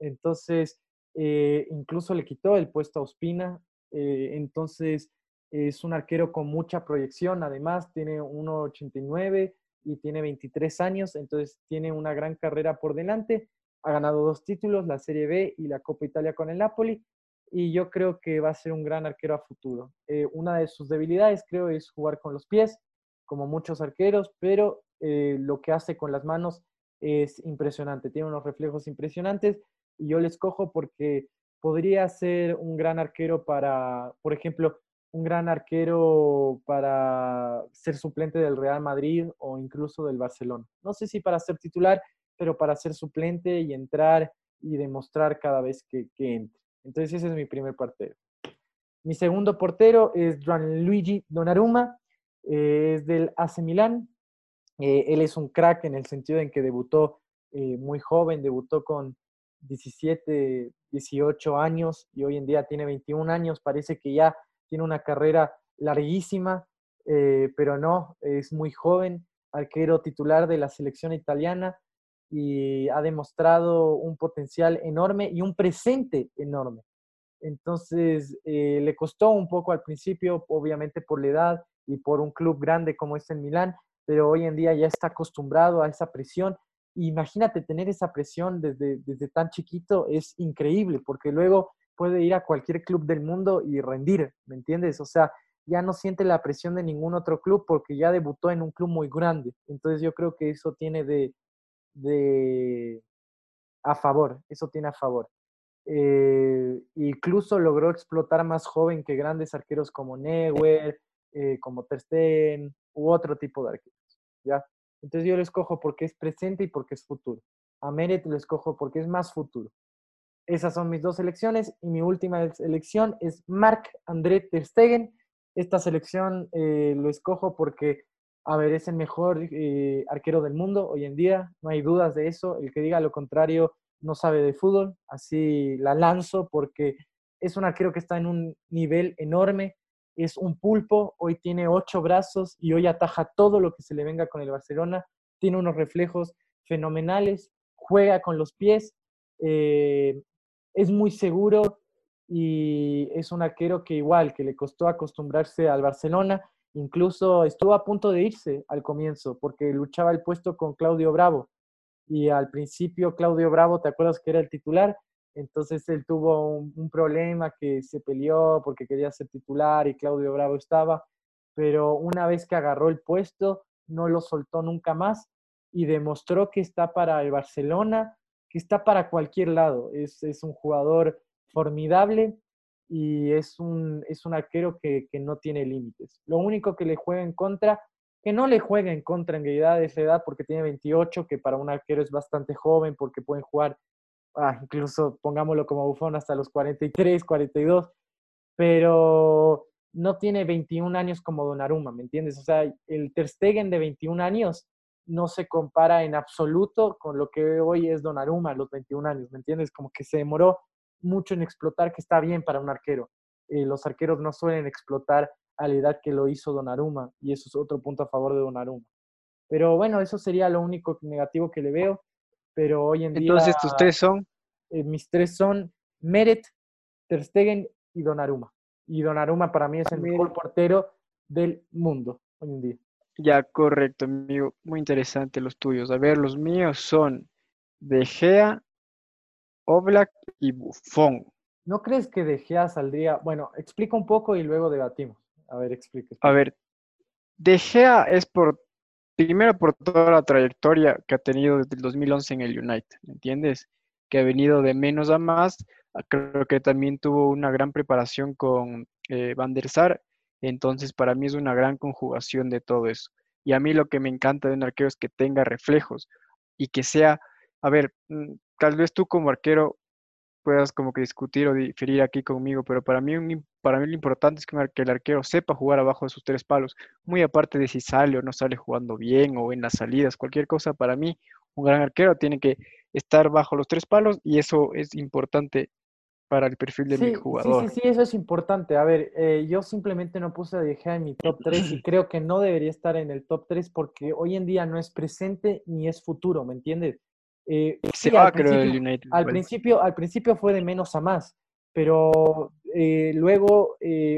[0.00, 0.80] Entonces,
[1.14, 3.60] eh, incluso le quitó el puesto a Ospina.
[3.92, 5.10] Eh, entonces,
[5.50, 7.42] es un arquero con mucha proyección.
[7.42, 9.54] Además, tiene 1,89
[9.86, 11.16] y tiene 23 años.
[11.16, 13.48] Entonces, tiene una gran carrera por delante.
[13.84, 17.02] Ha ganado dos títulos, la Serie B y la Copa Italia con el Napoli.
[17.50, 19.92] Y yo creo que va a ser un gran arquero a futuro.
[20.08, 22.78] Eh, una de sus debilidades, creo, es jugar con los pies,
[23.24, 26.64] como muchos arqueros, pero lo que hace con las manos
[27.00, 28.10] es impresionante.
[28.10, 29.60] Tiene unos reflejos impresionantes
[29.98, 31.28] y yo le escojo porque
[31.60, 34.78] podría ser un gran arquero para, por ejemplo,
[35.12, 40.64] un gran arquero para ser suplente del Real Madrid o incluso del Barcelona.
[40.82, 42.02] No sé si para ser titular,
[42.36, 46.60] pero para ser suplente y entrar y demostrar cada vez que, que entre.
[46.84, 48.14] Entonces ese es mi primer portero.
[49.04, 51.96] Mi segundo portero es Luigi Donnarumma,
[52.42, 54.08] eh, es del AC Milán.
[54.78, 57.20] Eh, él es un crack en el sentido en que debutó
[57.52, 59.16] eh, muy joven, debutó con
[59.60, 64.36] 17, 18 años y hoy en día tiene 21 años, parece que ya
[64.68, 66.66] tiene una carrera larguísima,
[67.06, 71.78] eh, pero no, es muy joven, arquero titular de la selección italiana
[72.30, 76.82] y ha demostrado un potencial enorme y un presente enorme.
[77.40, 82.32] Entonces, eh, le costó un poco al principio, obviamente por la edad y por un
[82.32, 86.10] club grande como es el Milán, pero hoy en día ya está acostumbrado a esa
[86.10, 86.56] presión
[86.96, 92.44] imagínate tener esa presión desde, desde tan chiquito, es increíble, porque luego puede ir a
[92.44, 95.00] cualquier club del mundo y rendir, ¿me entiendes?
[95.00, 95.32] O sea,
[95.66, 98.88] ya no siente la presión de ningún otro club porque ya debutó en un club
[98.88, 99.52] muy grande.
[99.66, 101.34] Entonces yo creo que eso tiene de,
[101.94, 103.02] de
[103.82, 105.28] a favor, eso tiene a favor.
[105.86, 110.98] Eh, incluso logró explotar más joven que grandes arqueros como Neuer,
[111.32, 114.64] eh, como Ter Stegen u otro tipo de arqueros, ¿ya?
[115.02, 117.40] Entonces yo lo escojo porque es presente y porque es futuro.
[117.80, 119.70] A Meret lo escojo porque es más futuro.
[120.46, 125.12] Esas son mis dos selecciones y mi última selección es Marc André Ter Stegen.
[125.56, 128.04] Esta selección eh, lo escojo porque,
[128.44, 132.14] a ver, es el mejor eh, arquero del mundo hoy en día, no hay dudas
[132.14, 132.58] de eso.
[132.60, 136.96] El que diga lo contrario no sabe de fútbol, así la lanzo porque
[137.40, 139.74] es un arquero que está en un nivel enorme,
[140.16, 144.04] es un pulpo, hoy tiene ocho brazos y hoy ataja todo lo que se le
[144.04, 145.04] venga con el Barcelona,
[145.40, 146.34] tiene unos reflejos
[146.66, 148.94] fenomenales, juega con los pies,
[149.40, 150.22] eh,
[150.76, 151.80] es muy seguro
[152.28, 156.42] y es un arquero que igual, que le costó acostumbrarse al Barcelona,
[156.74, 161.48] incluso estuvo a punto de irse al comienzo porque luchaba el puesto con Claudio Bravo
[162.06, 164.96] y al principio Claudio Bravo, ¿te acuerdas que era el titular?
[165.34, 170.56] Entonces él tuvo un, problema que se peleó porque quería ser titular y Claudio Bravo
[170.56, 171.04] estaba,
[171.54, 175.28] pero una vez que agarró el puesto, no lo soltó nunca más
[175.72, 178.16] y demostró que está para el Barcelona,
[178.48, 179.90] que está para cualquier lado.
[179.92, 181.20] Es, un jugador
[181.52, 182.36] formidable
[182.88, 186.20] y es un, es un arquero que, que no tiene límites.
[186.26, 187.80] Lo único que le juega en contra,
[188.22, 191.38] que no le juega en contra en realidad es la edad porque tiene 28, que
[191.38, 193.76] para un arquero es bastante joven porque pueden jugar
[194.36, 197.90] ah, incluso pongámoslo como bufón hasta los 43, 42,
[198.56, 202.38] pero no tiene 21 años como Donnarumma, ¿me entiendes?
[202.38, 204.66] O sea, el Ter Stegen de 21 años
[205.06, 209.30] no se compara en absoluto con lo que hoy es Donnarumma a los 21 años,
[209.30, 209.70] ¿me entiendes?
[209.70, 210.58] Como que se demoró
[211.02, 213.10] mucho en explotar, que está bien para un arquero.
[213.48, 217.44] Eh, los arqueros no suelen explotar a la edad que lo hizo Donnarumma, y eso
[217.46, 218.84] es otro punto a favor de Donnarumma.
[219.48, 222.02] Pero bueno, eso sería lo único negativo que le veo,
[222.54, 223.22] pero hoy en día...
[223.22, 224.26] Entonces, ¿tus tres son?
[224.70, 226.44] Eh, mis tres son Meret,
[227.08, 228.52] Ter Stegen y Donnarumma.
[228.88, 230.96] Y Donnarumma para mí es el mejor portero
[231.28, 232.76] del mundo hoy en día.
[233.18, 234.54] Ya, correcto, amigo.
[234.64, 235.90] Muy interesante los tuyos.
[235.90, 237.28] A ver, los míos son
[237.80, 238.62] De Gea,
[239.64, 241.24] Oblak y Buffon.
[241.64, 243.16] ¿No crees que De Gea saldría?
[243.16, 245.16] Bueno, explica un poco y luego debatimos.
[245.48, 246.14] A ver, explica.
[246.20, 246.56] A ver,
[247.38, 248.60] De Gea es por,
[249.16, 253.14] primero por toda la trayectoria que ha tenido desde el 2011 en el United, ¿me
[253.14, 253.68] entiendes?
[254.10, 255.56] Que ha venido de menos a más.
[255.94, 260.02] Ah, creo que también tuvo una gran preparación con eh, Van der Sar
[260.40, 263.10] entonces, para mí es una gran conjugación de todo eso.
[263.44, 266.08] Y a mí lo que me encanta de un arquero es que tenga reflejos
[266.58, 267.20] y que sea,
[267.62, 269.78] a ver, mm, tal vez tú como arquero
[270.46, 273.14] puedas como que discutir o diferir aquí conmigo, pero para mí,
[273.62, 276.76] para mí lo importante es que, el arquero sepa jugar abajo de sus tres palos,
[277.04, 280.46] muy aparte de si sale o no sale jugando bien o en las salidas, cualquier
[280.46, 281.18] cosa, para mí
[281.56, 282.58] un gran arquero tiene que
[282.92, 285.70] estar bajo los tres palos y eso es importante
[286.28, 287.62] para el perfil de mi jugador.
[287.62, 288.76] Sí, sí, sí, eso es importante.
[288.76, 291.82] A ver, eh, yo simplemente no puse a De Gea en mi top 3 y
[291.82, 294.90] creo que no debería estar en el top 3 porque hoy en día no es
[294.90, 297.00] presente ni es futuro, ¿me entiendes?
[297.46, 301.36] Eh, sí, al, principio, United, al, principio, al principio fue de menos a más,
[301.72, 303.76] pero eh, luego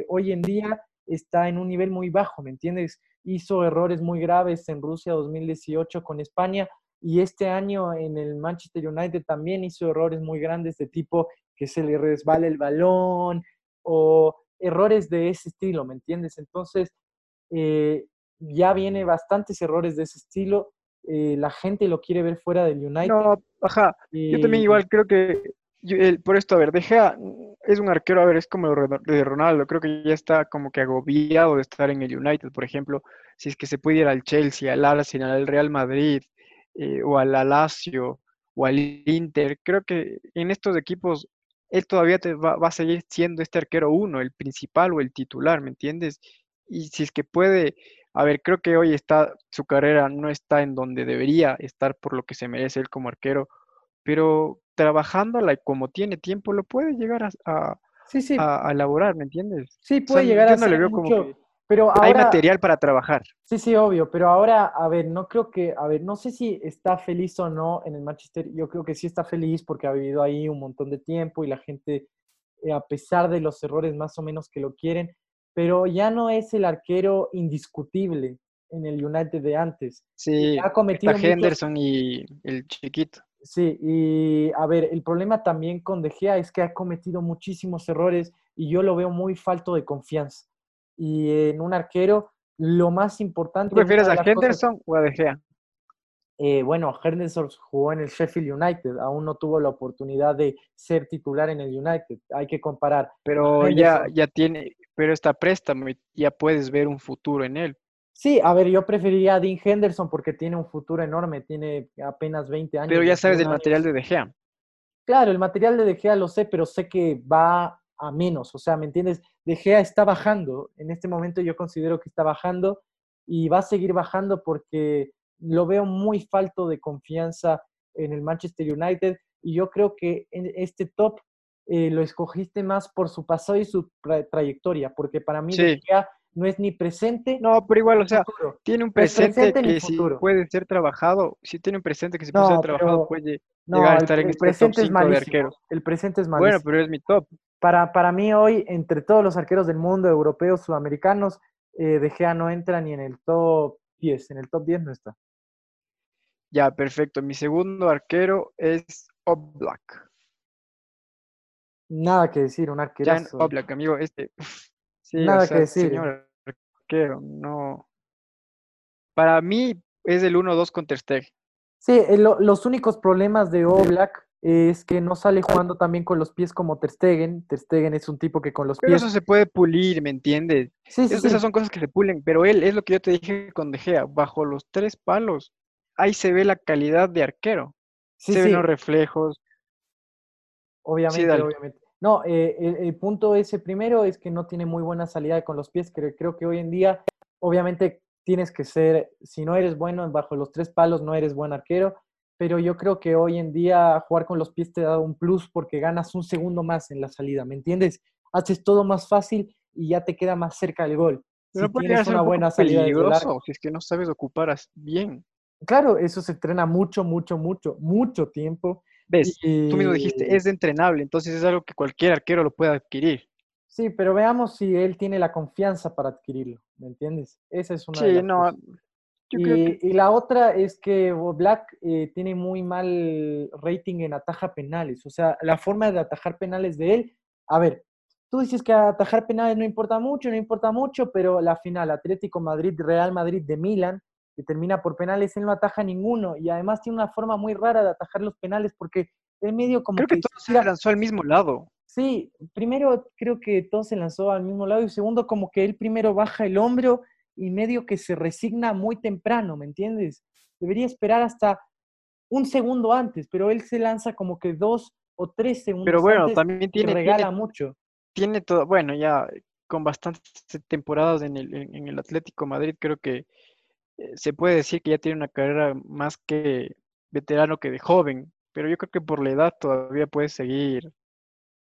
[0.08, 3.00] hoy en día está en un nivel muy bajo, ¿me entiendes?
[3.24, 6.68] Hizo errores muy graves en Rusia 2018 con España
[7.00, 11.66] y este año en el Manchester United también hizo errores muy grandes de tipo que
[11.66, 13.42] se le resbala el balón
[13.82, 16.38] o errores de ese estilo, ¿me entiendes?
[16.38, 16.90] Entonces,
[17.50, 18.04] eh,
[18.38, 20.72] ya viene bastantes errores de ese estilo.
[21.06, 23.08] Eh, la gente lo quiere ver fuera del United.
[23.08, 23.96] No, ajá.
[24.12, 25.42] Yo también igual creo que,
[26.24, 27.16] por esto, a ver, deja
[27.68, 30.80] es un arquero, a ver, es como de Ronaldo, creo que ya está como que
[30.80, 33.02] agobiado de estar en el United, por ejemplo,
[33.36, 36.22] si es que se puede ir al Chelsea, al Arsenal, al Real Madrid
[36.74, 38.20] eh, o al Lazio
[38.54, 41.28] o al Inter, creo que en estos equipos
[41.70, 45.60] él todavía te va, a seguir siendo este arquero uno, el principal o el titular,
[45.60, 46.20] ¿me entiendes?
[46.68, 47.76] Y si es que puede,
[48.14, 52.14] a ver, creo que hoy está, su carrera no está en donde debería estar por
[52.14, 53.48] lo que se merece él como arquero,
[54.02, 57.78] pero trabajándola y como tiene tiempo, lo puede llegar a,
[58.38, 59.78] a, elaborar, ¿me entiendes?
[59.80, 61.36] Sí, puede llegar a ser mucho,
[61.68, 63.22] pero hay material para trabajar.
[63.44, 66.58] Sí, sí, obvio, pero ahora, a ver, no creo que, a ver, no sé si
[66.64, 68.48] está feliz o no en el Manchester.
[68.54, 71.48] Yo creo que sí está feliz porque ha vivido ahí un montón de tiempo y
[71.48, 72.08] la gente,
[72.62, 75.14] eh, a pesar de los errores más o menos que lo quieren,
[75.52, 78.38] pero ya no es el arquero indiscutible
[78.70, 80.02] en el United de antes.
[80.14, 83.20] Sí, ha cometido está Henderson y el chiquito.
[83.42, 87.86] Sí, y a ver, el problema también con De Gea es que ha cometido muchísimos
[87.90, 90.48] errores y yo lo veo muy falto de confianza
[90.98, 93.70] y en un arquero lo más importante...
[93.70, 95.40] ¿Tú prefieres a Henderson o a De Gea?
[96.40, 101.08] Eh, bueno, Henderson jugó en el Sheffield United, aún no tuvo la oportunidad de ser
[101.08, 103.10] titular en el United, hay que comparar.
[103.24, 107.76] Pero ya, ya tiene, pero está préstamo ya puedes ver un futuro en él.
[108.12, 112.48] Sí, a ver, yo preferiría a Dean Henderson porque tiene un futuro enorme, tiene apenas
[112.48, 112.88] 20 años.
[112.88, 114.32] Pero ya sabes del material de De Gea.
[115.06, 118.58] Claro, el material de De Gea lo sé, pero sé que va a menos, o
[118.58, 119.20] sea, ¿me entiendes?
[119.44, 122.80] De Gea está bajando, en este momento yo considero que está bajando
[123.26, 127.62] y va a seguir bajando porque lo veo muy falto de confianza
[127.94, 131.20] en el Manchester United y yo creo que en este top
[131.66, 133.90] eh, lo escogiste más por su pasado y su
[134.30, 137.38] trayectoria, porque para mí De Gea no es ni presente.
[137.40, 138.24] No, pero igual, o sea,
[138.62, 142.46] tiene un presente, que si puede ser trabajado, si tiene un presente que si puede
[142.46, 145.56] ser trabajado, puede llegar a estar en este presente top 5 de arqueros.
[145.68, 146.50] El presente es malísimo.
[146.50, 147.26] Bueno, pero es mi top.
[147.60, 151.40] Para, para mí hoy, entre todos los arqueros del mundo, europeos, sudamericanos,
[151.74, 154.30] eh, De Gea no entra ni en el top 10.
[154.32, 155.16] En el top 10 no está.
[156.50, 157.22] Ya, perfecto.
[157.22, 160.08] Mi segundo arquero es Oblak.
[161.90, 163.12] Nada que decir, un arquero.
[163.12, 164.32] Jan Oblak, amigo, este.
[165.02, 165.88] Sí, Nada que decir.
[165.88, 167.88] Señor arquero, no.
[169.14, 171.30] Para mí es el 1-2 con Ter Stegen.
[171.78, 176.52] Sí, los únicos problemas de Oblak es que no sale jugando también con los pies
[176.52, 177.46] como Ter Stegen.
[177.46, 179.02] Ter Stegen es un tipo que con los pero pies...
[179.02, 180.70] eso se puede pulir, ¿me entiendes?
[180.86, 183.10] Sí, sí, Esas son cosas que se pulen, pero él es lo que yo te
[183.12, 185.52] dije con De Gea, bajo los tres palos,
[185.96, 187.74] ahí se ve la calidad de arquero.
[188.16, 189.40] se ven los reflejos.
[190.82, 191.78] Obviamente, obviamente.
[192.00, 195.68] No, eh, el, punto ese primero es que no tiene muy buena salida con los
[195.68, 195.90] pies.
[195.92, 197.02] Creo, creo que hoy en día,
[197.40, 201.52] obviamente, tienes que ser, si no eres bueno bajo los tres palos, no eres buen
[201.52, 201.96] arquero.
[202.38, 205.50] Pero yo creo que hoy en día jugar con los pies te da un plus
[205.50, 208.00] porque ganas un segundo más en la salida, ¿me entiendes?
[208.32, 211.24] Haces todo más fácil y ya te queda más cerca del gol.
[211.52, 215.24] Pero si tienes una buena salida peligroso, si es que no sabes ocupar bien.
[215.66, 218.84] Claro, eso se entrena mucho, mucho, mucho, mucho tiempo.
[219.08, 223.28] Ves, tú mismo dijiste, es entrenable, entonces es algo que cualquier arquero lo puede adquirir.
[223.66, 227.40] Sí, pero veamos si él tiene la confianza para adquirirlo, ¿me entiendes?
[227.50, 228.52] Esa es una sí, no,
[229.30, 235.10] y, la otra es que Black eh, tiene muy mal rating en ataja penales, o
[235.10, 237.16] sea, la forma de atajar penales de él,
[237.48, 237.84] a ver,
[238.30, 242.40] tú dices que atajar penales no importa mucho, no importa mucho, pero la final, Atlético
[242.40, 244.00] Madrid, Real Madrid de Milan,
[244.36, 247.82] que termina por penales, él no ataja ninguno y además tiene una forma muy rara
[247.82, 249.10] de atajar los penales porque
[249.40, 251.68] el medio como creo que, todo se lanzó al mismo lado.
[251.86, 255.74] Sí, primero creo que todo se lanzó al mismo lado y segundo como que él
[255.74, 257.02] primero baja el hombro
[257.38, 260.24] y medio que se resigna muy temprano, ¿me entiendes?
[260.60, 261.60] Debería esperar hasta
[262.30, 266.32] un segundo antes, pero él se lanza como que dos o tres segundos Pero bueno,
[266.32, 267.76] también tiene regala mucho.
[268.12, 269.26] Tiene todo, bueno, ya
[269.66, 270.22] con bastantes
[270.66, 273.26] temporadas en el, en el Atlético Madrid, creo que
[273.98, 276.76] eh, se puede decir que ya tiene una carrera más que
[277.10, 280.92] veterano que de joven, pero yo creo que por la edad todavía puede seguir,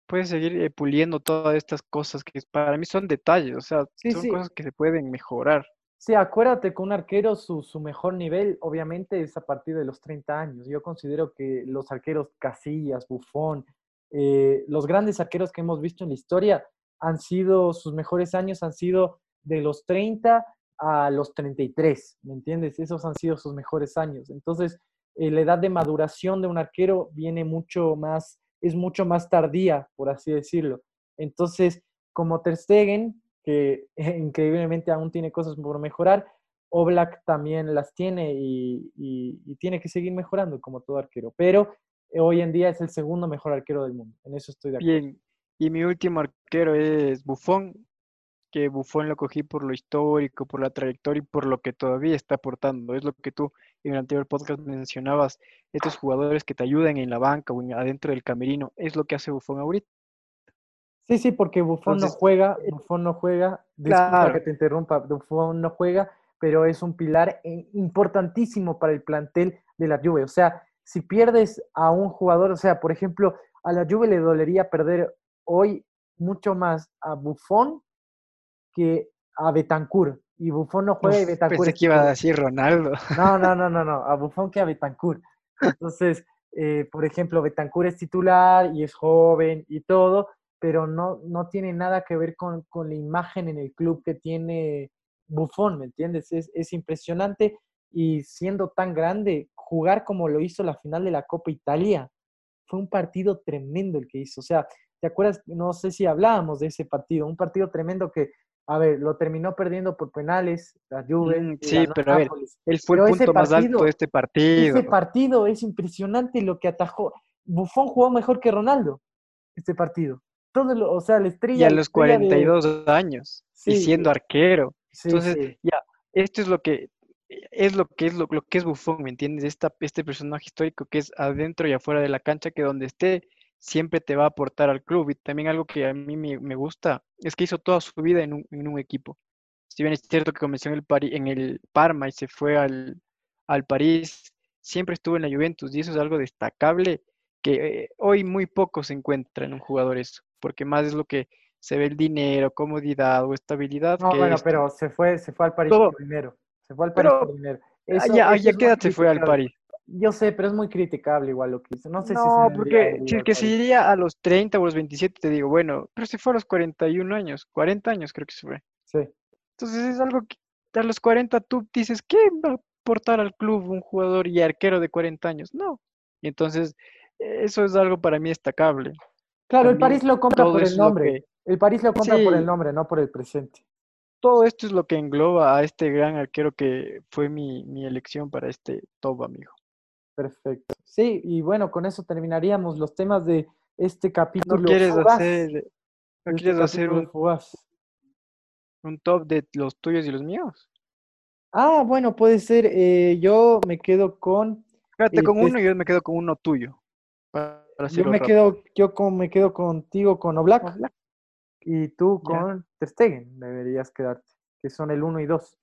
[0.07, 4.29] puede seguir eh, puliendo todas estas cosas que para mí son detalles, o sea, son
[4.29, 5.67] cosas que se pueden mejorar.
[5.99, 10.01] Sí, acuérdate que un arquero su, su, mejor nivel obviamente es a partir de los
[10.01, 10.69] 30 años.
[10.69, 13.65] Yo considero que los arqueros Casillas, Bufón,
[14.11, 16.65] eh, los grandes arqueros que hemos visto en la historia
[17.01, 20.45] han sido, sus mejores años han sido de los 30
[20.79, 22.79] a los 33, ¿me entiendes?
[22.79, 24.31] Esos han sido sus mejores años.
[24.31, 24.79] Entonces,
[25.17, 29.89] eh, la edad de maduración de un arquero viene mucho más, es mucho más tardía,
[29.97, 30.83] por así decirlo.
[31.17, 31.83] Entonces,
[32.13, 36.27] como Ter Stegen, que increíblemente aún tiene cosas por mejorar,
[36.69, 41.33] Oblak también las tiene y, y, tiene que seguir mejorando como todo arquero.
[41.37, 41.73] Pero
[42.13, 44.17] hoy en día es el segundo mejor arquero del mundo.
[44.25, 45.01] En eso estoy de acuerdo.
[45.01, 45.21] Bien.
[45.59, 47.87] Y mi último arquero es Buffon,
[48.51, 52.15] que Buffon lo cogí por lo histórico, por la trayectoria y por lo que todavía
[52.15, 52.95] está aportando.
[52.95, 53.53] Es lo que tú
[53.89, 55.39] en el anterior podcast mencionabas,
[55.73, 59.15] estos jugadores que te ayudan en la banca o adentro del camerino, es lo que
[59.15, 59.89] hace Buffon ahorita.
[61.07, 65.61] Sí, sí, porque Buffon no juega, eh, Buffon no juega, disculpa que te interrumpa, Buffon
[65.61, 66.11] no juega,
[66.41, 70.25] pero es un pilar importantísimo para el plantel de la Juve.
[70.25, 74.19] O sea, si pierdes a un jugador, o sea, por ejemplo, a la Juve le
[74.19, 75.15] dolería perder
[75.45, 75.85] hoy
[76.19, 77.83] mucho más a Buffon
[78.73, 80.21] que a Betancourt.
[80.39, 81.59] Y Buffon no juega y Betancourt.
[81.59, 82.93] Pensé que iba a decir Ronaldo.
[83.17, 84.05] No, no, no, no, no.
[84.05, 85.23] A Buffon que a Betancourt.
[85.61, 90.29] Entonces, eh, por ejemplo, Betancourt es titular y es joven y todo,
[90.59, 94.15] pero no, no tiene nada que ver con, con la imagen en el club que
[94.15, 94.91] tiene
[95.27, 96.33] Buffon, ¿me entiendes?
[96.33, 97.59] Es, es impresionante
[97.91, 102.11] y siendo tan grande, jugar como lo hizo la final de la Copa Italia,
[102.67, 104.41] fue un partido tremendo el que hizo.
[104.41, 104.67] O sea,
[105.01, 105.41] ¿te acuerdas?
[105.47, 108.31] No sé si hablábamos de ese partido, un partido tremendo que
[108.67, 111.41] a ver, lo terminó perdiendo por penales, la Juve.
[111.41, 112.29] Mm, sí, pero a ver,
[112.67, 114.77] él fue el punto más alto de este partido.
[114.77, 117.15] Ese partido es impresionante lo que atajó.
[117.45, 119.01] Buffon jugó mejor que Ronaldo,
[119.55, 120.21] este partido.
[120.53, 121.61] Todo lo, o sea, la estrella.
[121.61, 124.75] Y a los 42 años, y siendo arquero.
[125.05, 126.91] Entonces, ya, esto es lo que
[127.29, 129.45] es lo que es lo, lo que es Buffon, ¿me entiendes?
[129.45, 133.29] Esta, este personaje histórico que es adentro y afuera de la cancha, que donde esté,
[133.59, 135.11] siempre te va a aportar al club.
[135.11, 138.33] Y también algo que a mí me, gusta es que hizo toda su vida en
[138.33, 139.19] un, equipo.
[139.69, 143.01] Si bien es cierto que comenzó en el, en el Parma y se fue al,
[143.47, 147.03] al París, siempre estuvo en la Juventus y eso es algo destacable
[147.43, 151.05] que eh, hoy muy poco se encuentra en un jugador eso, porque más es lo
[151.05, 151.29] que
[151.61, 153.99] se ve el dinero, comodidad o estabilidad.
[154.01, 156.37] No, bueno, pero se fue, se fue al París primero.
[156.63, 157.61] Se fue al París primero.
[158.13, 159.53] ya, ya quédate, fue al París.
[159.89, 161.89] Yo sé, pero es muy criticable igual lo que hizo.
[161.89, 165.21] No sé no, porque si el que se iría a los 30 o los 27,
[165.21, 168.47] te digo, bueno, pero si fue a los 41 años, 40 años creo que se
[168.47, 168.63] fue.
[168.85, 168.99] Sí.
[169.53, 170.37] Entonces es algo que
[170.81, 174.81] a los 40 tú dices, ¿qué va a aportar al club un jugador y arquero
[174.81, 175.55] de 40 años?
[175.55, 175.81] No.
[176.21, 176.75] Y entonces,
[177.19, 178.93] eso es algo para mí destacable.
[179.49, 181.25] Claro, el París lo compra por el nombre.
[181.45, 183.65] El París lo compra por el nombre, no por el presente.
[184.19, 188.31] Todo esto es lo que engloba a este gran arquero que fue mi, mi elección
[188.31, 189.53] para este top, amigo.
[190.17, 190.75] Perfecto.
[190.83, 193.47] Sí, y bueno, con eso terminaríamos los temas de
[193.77, 194.57] este capítulo.
[194.63, 195.53] ¿No quieres hacer,
[196.25, 197.09] ¿no este quieres hacer un,
[198.83, 200.71] un top de los tuyos y los míos?
[201.53, 202.65] Ah, bueno, puede ser.
[202.67, 204.65] Eh, yo me quedo con.
[204.97, 206.81] Quédate con uno y yo me quedo con uno tuyo.
[207.31, 208.27] para Yo me rápido.
[208.27, 210.95] quedo, yo con- me quedo contigo con Oblak Oblak.
[211.61, 214.31] y tú con Ter Stegen deberías quedarte,
[214.63, 215.59] que son el 1 y 2.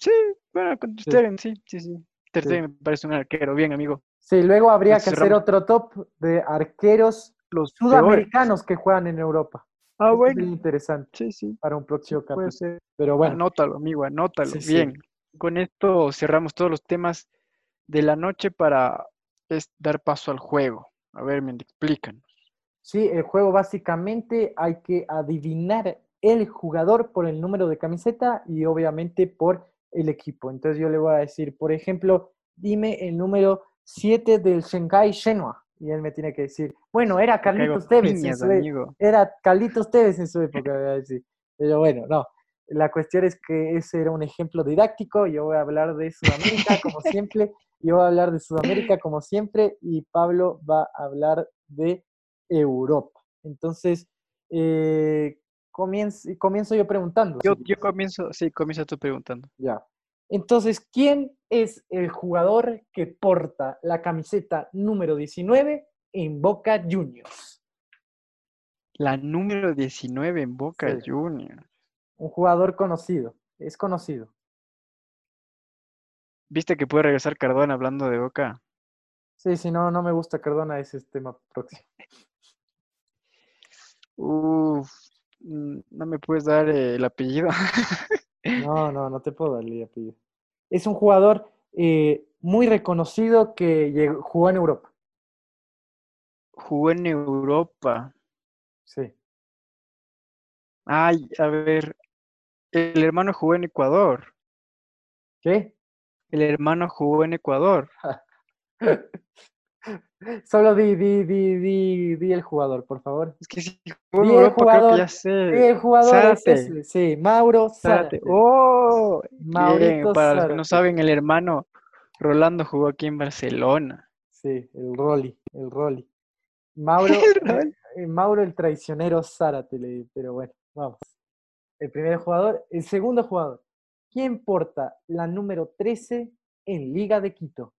[0.00, 0.10] Sí,
[0.52, 1.10] bueno, con Ter Sí.
[1.10, 2.04] Stegen, sí, sí, sí.
[2.32, 2.48] Ter Sí.
[2.48, 4.02] Stegen me parece un arquero, bien, amigo.
[4.18, 7.98] Sí, luego habría que hacer otro top de arqueros Los peores.
[8.00, 9.66] sudamericanos que juegan en Europa.
[9.98, 12.50] Ah, bueno, sería interesante sí, sí, para un sí próximo puede capítulo.
[12.52, 12.78] ser.
[12.96, 14.50] Pero bueno, Anótalo, amigo, anótalo.
[14.50, 14.74] Sí, sí.
[14.74, 14.94] Bien.
[15.38, 17.28] Con esto cerramos todos los temas
[17.86, 19.06] de la noche para
[19.48, 20.88] es, dar paso al juego.
[21.12, 22.22] A ver, me explican.
[22.80, 28.64] sí, el juego básicamente hay que adivinar el jugador por el número de camiseta y
[28.64, 30.50] obviamente por el equipo.
[30.50, 35.62] Entonces yo le voy a decir, por ejemplo, dime el número 7 del Shanghai Shenhua.
[35.78, 38.12] Y él me tiene que decir, bueno, era Carlitos Tevez.
[38.12, 38.86] piñas, su e-.
[38.98, 41.24] Era Carlitos Tevez en su época, voy a decir.
[41.56, 42.24] Pero bueno, no.
[42.68, 45.26] La cuestión es que ese era un ejemplo didáctico.
[45.26, 47.52] Yo voy a hablar de Sudamérica como siempre.
[47.80, 49.76] Yo voy a hablar de Sudamérica como siempre.
[49.80, 52.04] Y Pablo va a hablar de
[52.48, 53.20] Europa.
[53.42, 54.08] Entonces,
[54.50, 55.38] eh,
[55.72, 57.40] comienzo, comienzo yo preguntando.
[57.42, 59.48] Yo, yo comienzo, sí, comienzo tú preguntando.
[59.58, 59.84] Ya.
[60.28, 67.62] Entonces, ¿quién es el jugador que porta la camiseta número 19 en Boca Juniors?
[68.94, 71.10] La número 19 en Boca Sí.
[71.10, 71.66] Juniors.
[72.16, 73.34] Un jugador conocido.
[73.58, 74.32] Es conocido.
[76.48, 78.62] ¿Viste que puede regresar Cardona hablando de Boca?
[79.36, 81.82] Sí, si no, no me gusta Cardona, ese es tema próximo.
[84.16, 84.90] Uf,
[85.44, 87.48] no me puedes dar eh, el apellido.
[88.44, 90.16] No, no, no te puedo darle el apellido.
[90.68, 94.92] Es un jugador eh, muy reconocido que llegó- jugó en Europa.
[96.50, 98.12] Jugó en Europa.
[98.84, 99.14] Sí.
[100.86, 101.96] Ay, a ver.
[102.72, 104.34] El hermano jugó en Ecuador.
[105.40, 105.76] ¿Qué?
[106.30, 107.90] El hermano jugó en Ecuador.
[110.44, 113.34] Solo di, di, di, di, di el jugador, por favor.
[113.40, 115.30] Es que si en Di el Europa, creo que jugador, ya sé.
[115.30, 118.18] Di el jugador es ese, Sí, Mauro Zárate.
[118.18, 118.22] Zárate.
[118.26, 119.22] Oh.
[119.40, 121.66] Maurito Para los que no saben, el hermano
[122.18, 124.08] Rolando jugó aquí en Barcelona.
[124.30, 126.08] Sí, el Rolly, el Rolly.
[126.76, 127.74] Mauro, El Rolly.
[127.96, 130.98] eh, Mauro el traicionero Zárate, le pero bueno, vamos.
[131.78, 133.62] El primer jugador, el segundo jugador.
[134.10, 136.30] ¿Quién porta la número 13
[136.66, 137.72] en Liga de Quito?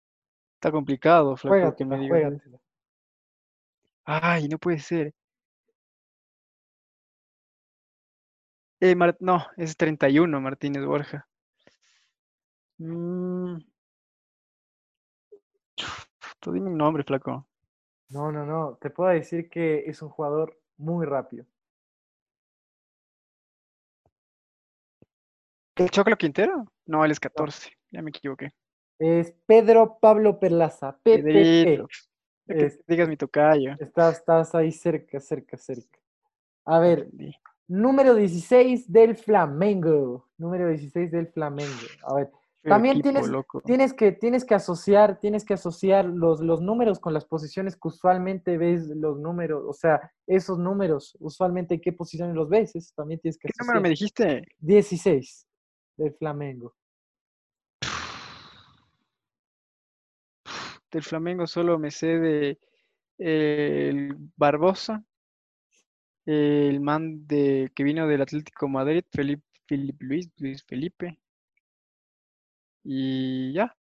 [0.63, 2.07] Está complicado, flaco, que me digas.
[2.07, 2.57] juégatela.
[4.05, 5.13] Ay, no puede ser.
[8.79, 11.27] Eh, Mar- no, es 31, Martínez Borja.
[12.77, 13.57] Mm.
[16.39, 17.45] Tú dime un nombre, flaco.
[18.07, 18.77] No, no, no.
[18.79, 21.45] Te puedo decir que es un jugador muy rápido.
[25.75, 26.71] ¿El Choclo Quintero?
[26.85, 27.69] No, él es 14.
[27.91, 28.53] Ya me equivoqué.
[29.05, 31.85] Es Pedro Pablo Perlaza, PPP.
[32.47, 33.75] Que Es- digas mi tocayo.
[33.79, 35.99] Estás, estás ahí cerca, cerca, cerca.
[36.63, 37.35] A ver, Entendí.
[37.67, 40.29] número 16 del Flamengo.
[40.37, 41.73] Número 16 del Flamengo.
[42.05, 42.31] A ver,
[42.61, 43.61] También equipo, tienes- loco.
[43.65, 47.89] tienes que, tienes que asociar, tienes que asociar los, los números con las posiciones que
[47.89, 53.19] usualmente ves los números, o sea, esos números, usualmente qué posiciones los ves, eso también
[53.19, 54.45] tienes que ¿Qué número me dijiste?
[54.59, 55.45] 16
[55.97, 56.73] del Flamengo.
[60.93, 62.59] Del Flamengo solo me sé de
[63.17, 65.03] eh, el Barbosa,
[66.25, 71.19] el man de que vino del Atlético Madrid, Felipe, Felipe Luis, Luis Felipe.
[72.83, 73.75] Y ya.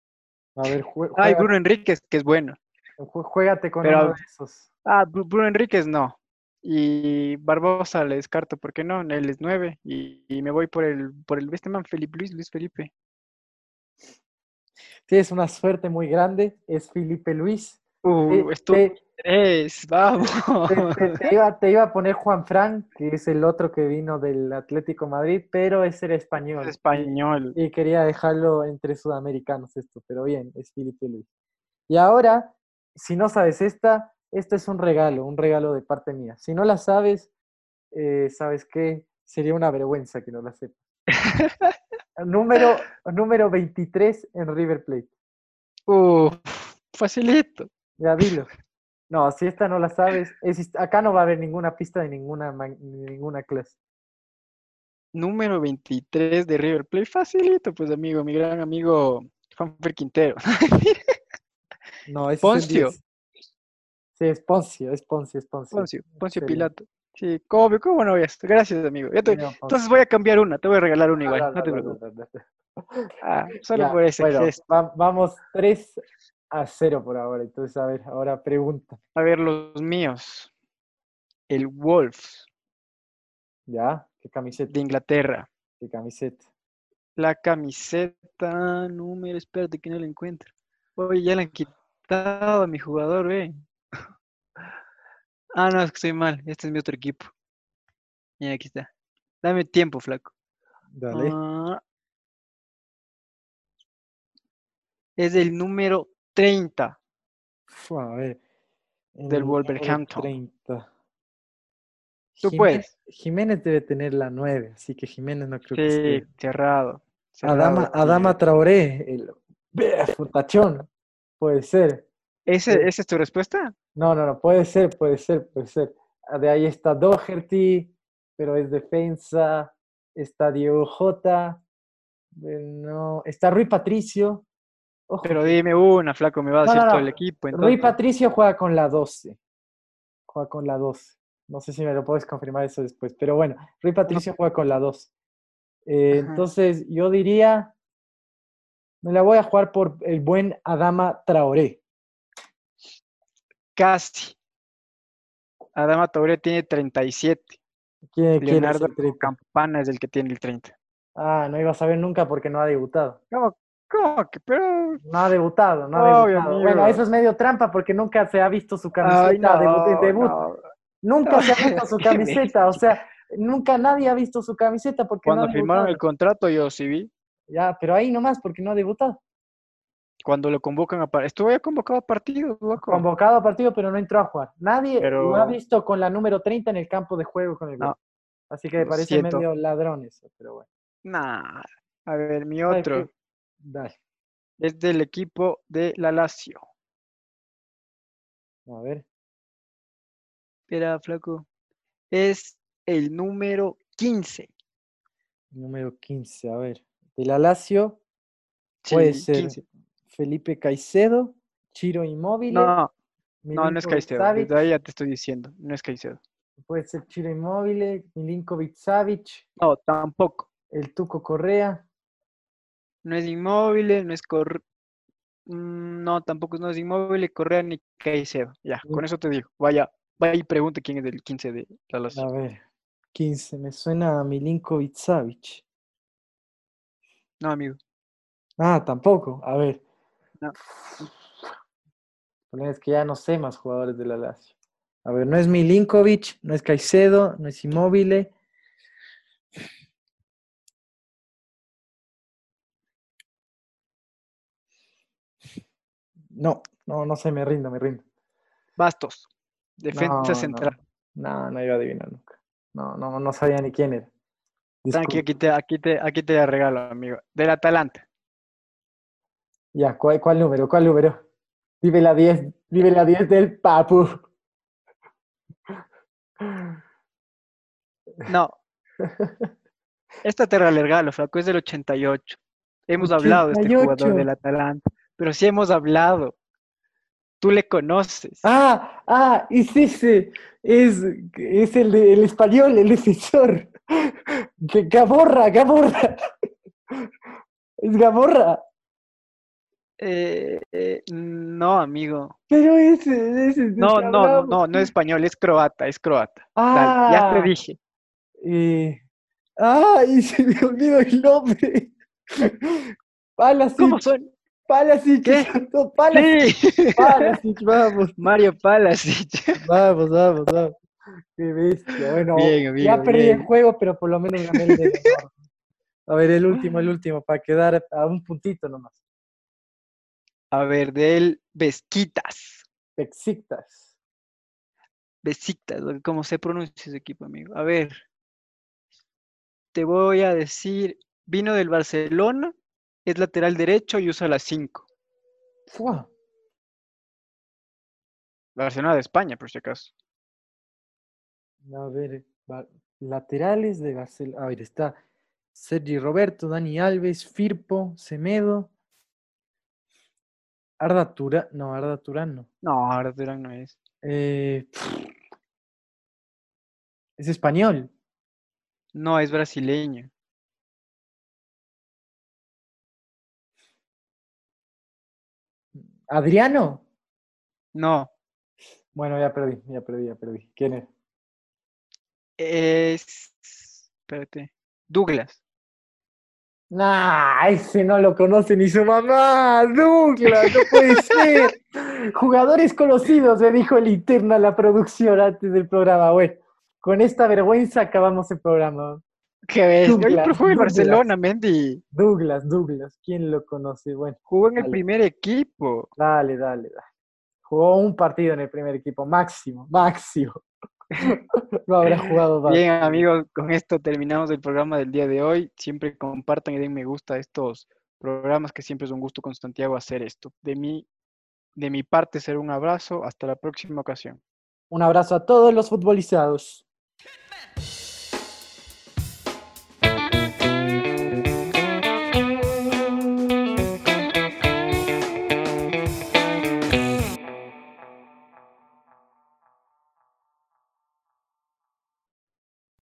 [0.56, 2.54] A ver, jue- Ah, Bruno Enríquez, que es bueno.
[2.98, 4.72] ju- juégate con Pero- uno de esos.
[4.86, 6.20] Ah, Bru- Bruno Enríquez no.
[6.62, 9.02] Y Barbosa le descarto, ¿por qué no?
[9.02, 9.80] Él es nueve.
[9.84, 12.92] Y, y me voy por el, por el este man, Felipe Luis, Luis Felipe.
[15.10, 17.82] Tienes una suerte muy grande, es Felipe Luis.
[18.04, 20.30] Uh, Te- te- tres, vamos.
[21.18, 24.54] te- iba, te iba a poner Juan Fran, que es el otro que vino del
[24.54, 26.62] Atlético Madrid, pero ese era español.
[26.62, 27.54] Es español.
[27.56, 31.26] Y quería dejarlo entre sudamericanos esto, pero bien, es Felipe Luis.
[31.90, 32.54] Y ahora,
[32.96, 36.36] si no sabes esta, esto es un regalo, un regalo de parte mía.
[36.38, 37.32] Si no la sabes,
[37.92, 39.06] eh, ¿sabes qué?
[39.26, 40.78] Sería una vergüenza que no la sepas.
[42.26, 42.78] número,
[43.14, 45.10] número 23 en River Plate.
[45.86, 46.30] Uh,
[46.94, 47.70] facilito.
[47.98, 48.48] Ya dilo.
[49.10, 52.10] No, si esta no la sabes, es acá no va a haber ninguna pista de
[52.10, 53.76] ninguna, ninguna clase.
[55.12, 57.06] Número 23 de River Plate.
[57.08, 58.24] Facilito, pues, amigo.
[58.24, 59.26] Mi gran amigo
[59.58, 60.36] Juanfer Quintero.
[62.08, 62.90] No, es Poncio.
[62.90, 63.04] 10.
[64.14, 66.04] Sí, es Poncio, es Poncio, es Poncio.
[66.18, 66.46] Poncio.
[66.46, 66.86] Pilato.
[67.20, 69.10] Sí, ¿cómo, cómo no voy Gracias, amigo.
[69.10, 69.34] Te-.
[69.34, 70.58] Entonces voy a cambiar una.
[70.58, 71.42] Te voy a regalar una igual.
[71.42, 72.14] No, No te preocupes.
[73.22, 74.40] Ah, solo Ya, por ese bueno,
[74.72, 76.00] va- vamos 3
[76.50, 77.44] a cero por ahora.
[77.44, 78.98] Entonces, a ver, ahora pregunta.
[79.16, 80.54] A ver, los míos.
[81.50, 82.46] El Wolves
[83.66, 84.08] ¿Ya?
[84.22, 84.72] ¿Qué camiseta?
[84.72, 85.50] de Inglaterra.
[85.78, 86.46] ¿Qué camiseta?
[87.18, 90.54] La camiseta número, espérate que no la encuentro.
[90.96, 93.54] Oye, ya la han quitado a mi jugador, ve.
[95.56, 96.42] Ah, no, es que estoy mal.
[96.46, 97.26] Este es mi otro equipo.
[98.40, 98.92] Y aquí está.
[99.42, 100.34] Dame tiempo, flaco.
[100.92, 101.30] Dale.
[101.34, 101.82] Ah,
[105.16, 107.00] es el número 30
[107.66, 108.40] Fu, a ver.
[109.14, 110.22] del Wolverhampton.
[110.22, 110.92] 30.
[112.42, 112.98] Tú Jiménez- puedes.
[113.08, 116.28] Jiménez debe tener la 9, así que Jiménez no creo que Sí, esté.
[116.38, 117.02] cerrado.
[117.42, 118.38] Adama, cerrado, Adama tío.
[118.38, 119.32] Traoré, el
[119.72, 120.06] ¡Beh!
[120.16, 120.90] Fortachón.
[121.38, 122.09] Puede ser.
[122.54, 122.80] ¿Ese, Sí.
[122.84, 123.74] ¿Esa es tu respuesta?
[123.96, 125.94] No, no, no, puede ser, puede ser, puede ser.
[126.40, 127.94] De ahí está Doherty,
[128.36, 129.74] pero es defensa.
[130.16, 131.62] Está Diego Jota.
[132.36, 134.46] No, está Rui Patricio.
[135.08, 137.48] Ojo, Pero dime una, flaco, me va a decir no, todo el equipo.
[137.48, 137.82] Rui Entonces.
[137.82, 139.38] Patricio juega con la 12.
[140.28, 141.18] Juega con la 12.
[141.48, 144.70] No sé si me lo puedes confirmar eso después, pero bueno, Rui Patricio juega con
[144.70, 145.12] la 2.
[145.88, 147.74] Eh, entonces, yo diría,
[149.02, 151.82] me la voy a jugar por el buen Adama Traoré.
[153.80, 154.36] Casi.
[155.74, 157.42] Adama Touré tiene 37.
[158.12, 159.18] ¿Quién, quién es Leonardo el treinta?
[159.20, 160.78] Campana es el que tiene el 30.
[161.16, 163.22] Ah, no iba a saber nunca porque no ha debutado.
[163.32, 163.58] ¿Cómo,
[163.90, 164.42] cómo que?
[164.42, 164.98] Pero.
[165.04, 166.62] No ha debutado, no ha Obvio, debutado.
[166.62, 170.30] Bueno, eso es medio trampa porque nunca se ha visto su camiseta Ay, no, debut.
[170.30, 170.58] no.
[171.02, 173.08] Nunca se ha visto su camiseta, o sea,
[173.38, 176.86] nunca nadie ha visto su camiseta porque no Cuando ha firmaron el contrato, yo sí
[176.86, 177.12] vi.
[177.48, 179.22] Ya, pero ahí nomás porque no ha debutado.
[180.30, 182.92] Cuando lo convocan a par- Estuvo convocado a partidos, loco.
[182.92, 184.52] Convocado a partido, pero no entró a jugar.
[184.60, 187.80] Nadie lo ha visto con la número 30 en el campo de juego con el
[187.80, 187.98] No.
[188.48, 189.38] Así que me lo parece siento.
[189.38, 190.70] medio ladrón eso, pero bueno.
[191.02, 191.64] Nah.
[192.06, 193.10] A ver, mi ¿Sabe otro?
[193.58, 194.00] Dale,
[194.60, 196.62] es del equipo de la Lazio.
[198.68, 199.04] a ver.
[200.62, 201.48] Espera, flaco.
[202.12, 202.56] Es
[202.86, 204.48] el número 15.
[205.50, 206.86] Número 15, a ver.
[207.18, 208.00] De la Lazio
[208.88, 209.66] puede ser 15.
[210.20, 211.34] Felipe Caicedo,
[211.74, 212.92] Chiro Inmóvil, No,
[213.44, 214.22] no, no es Caicedo.
[214.22, 215.50] Savic, ahí ya te estoy diciendo.
[215.58, 216.20] No es Caicedo.
[216.68, 220.50] puede ser Chiro Inmóvil, Milinkovic Savic, No, tampoco.
[220.72, 221.86] el Tuco Correa,
[223.04, 224.62] No es inmóvil, no es Cor...
[225.46, 228.52] Mm, No, tampoco no es inmóvil, Correa ni Caicedo.
[228.62, 229.50] Ya, con eso te digo.
[229.58, 229.90] Vaya,
[230.20, 232.28] vaya y pregunte quién es el 15 de la Lazio.
[232.28, 232.62] a ver,
[233.14, 235.64] 15, me suena a Milinkovic Savic.
[237.42, 237.76] No, amigo.
[238.60, 239.82] Ah, tampoco, a ver.
[240.42, 240.54] No.
[242.70, 244.56] Es que ya no sé más jugadores de la Lazio.
[245.04, 248.32] A ver, no es Milinkovic, no es Caicedo, no es Immobile.
[256.30, 258.04] No, no, no sé, me rindo, me rindo.
[258.76, 259.28] Bastos.
[259.78, 260.78] Defensa No, central.
[261.16, 262.40] No, no, no iba a adivinar nunca.
[262.74, 264.10] No, no, no sabía ni quién era.
[264.84, 267.20] Tranqui, aquí te, aquí te, aquí te regalo, amigo.
[267.34, 268.09] Del Atalanta.
[269.74, 270.68] Ya, ¿cuál, cuál número?
[270.68, 271.22] ¿Cuál número?
[271.82, 274.08] Dime la 10, dime la 10 del Papu.
[278.30, 278.50] No.
[280.24, 282.38] Esta te la regalo, flaco, es del 88.
[282.88, 284.18] Hemos hablado de este jugador 88.
[284.18, 284.90] del Atalanta.
[285.16, 286.36] Pero sí hemos hablado.
[287.40, 288.40] Tú le conoces.
[288.44, 290.32] Ah, ah, es ese.
[290.62, 291.02] Es,
[291.36, 293.70] es el, de- el español, el defensor.
[294.58, 296.18] De Gaborra, Gaborra.
[297.78, 298.62] Es Gaborra.
[300.02, 302.40] Eh, eh, no, amigo.
[302.48, 306.48] Pero ese, ese No, no, no, no, no es español, es croata, es croata.
[306.56, 307.80] Dale, ya te Ah, dije.
[308.46, 309.02] eh,
[309.58, 311.92] ay, se me olvidó el nombre.
[313.36, 314.30] Palasic, ¿Cómo son?
[314.68, 315.40] Palasic, ¿Qué?
[315.42, 316.94] exacto, Palasic, Sí.
[316.96, 318.12] Palasic, vamos.
[318.18, 319.66] Mario Palasic.
[319.68, 320.74] Vamos, vamos, vamos.
[321.36, 322.12] Qué bestia.
[322.12, 324.92] Bueno, Bien, ya amigo, perdí el juego, pero por lo menos gané el de.
[326.08, 328.94] A ver, el último, el último, para quedar a un puntito nomás.
[330.52, 332.64] A ver, del Vesquitas.
[332.98, 333.98] Besiktas.
[335.22, 337.56] Besiktas, como se pronuncia ese equipo, amigo.
[337.56, 337.94] A ver.
[339.72, 342.54] Te voy a decir, vino del Barcelona,
[343.06, 344.88] es lateral derecho y usa la 5.
[345.68, 346.10] Fua.
[348.56, 349.94] Barcelona de España, por si acaso.
[351.74, 352.26] A ver,
[353.00, 354.44] laterales de Barcelona.
[354.44, 354.96] A ver, está
[355.52, 358.72] Sergi Roberto, Dani Alves, Firpo, Semedo.
[360.80, 362.50] Arda Turán, no, Arda Turán no.
[362.62, 363.78] No, ahora Durán no es.
[364.02, 364.66] Eh,
[367.18, 367.90] es español.
[368.94, 370.10] No, es brasileño.
[376.08, 376.86] ¿Adriano?
[377.74, 378.12] No.
[378.94, 380.50] Bueno, ya perdí, ya perdí, ya perdí.
[380.56, 380.88] ¿Quién es?
[382.38, 383.36] Es.
[384.02, 384.54] Espérate.
[384.88, 385.44] Douglas.
[386.72, 389.64] Nah, ese no lo conoce ni su mamá.
[389.66, 391.62] Douglas, no puede ser.
[392.14, 396.12] Jugadores conocidos, me dijo el interno a la producción antes del programa.
[396.12, 396.34] Bueno,
[396.80, 399.02] con esta vergüenza acabamos el programa.
[399.48, 399.90] ¿Qué ves?
[399.90, 400.78] Douglas, fue en Douglas.
[400.78, 401.84] Barcelona, Mendy.
[401.90, 403.96] Douglas, Douglas, ¿quién lo conoce?
[403.96, 405.90] Bueno, Jugó en el primer equipo.
[405.98, 406.88] dale, dale, dale.
[407.42, 410.34] Jugó un partido en el primer equipo, máximo, máximo.
[411.68, 412.50] No habrá jugado.
[412.50, 415.52] Bien, amigos, con esto terminamos el programa del día de hoy.
[415.56, 417.68] Siempre compartan y den me gusta a estos
[418.00, 420.34] programas, que siempre es un gusto con Santiago hacer esto.
[420.42, 420.88] De mí,
[421.56, 423.04] de mi parte, será un abrazo.
[423.04, 424.22] Hasta la próxima ocasión.
[424.70, 426.66] Un abrazo a todos los futbolizados.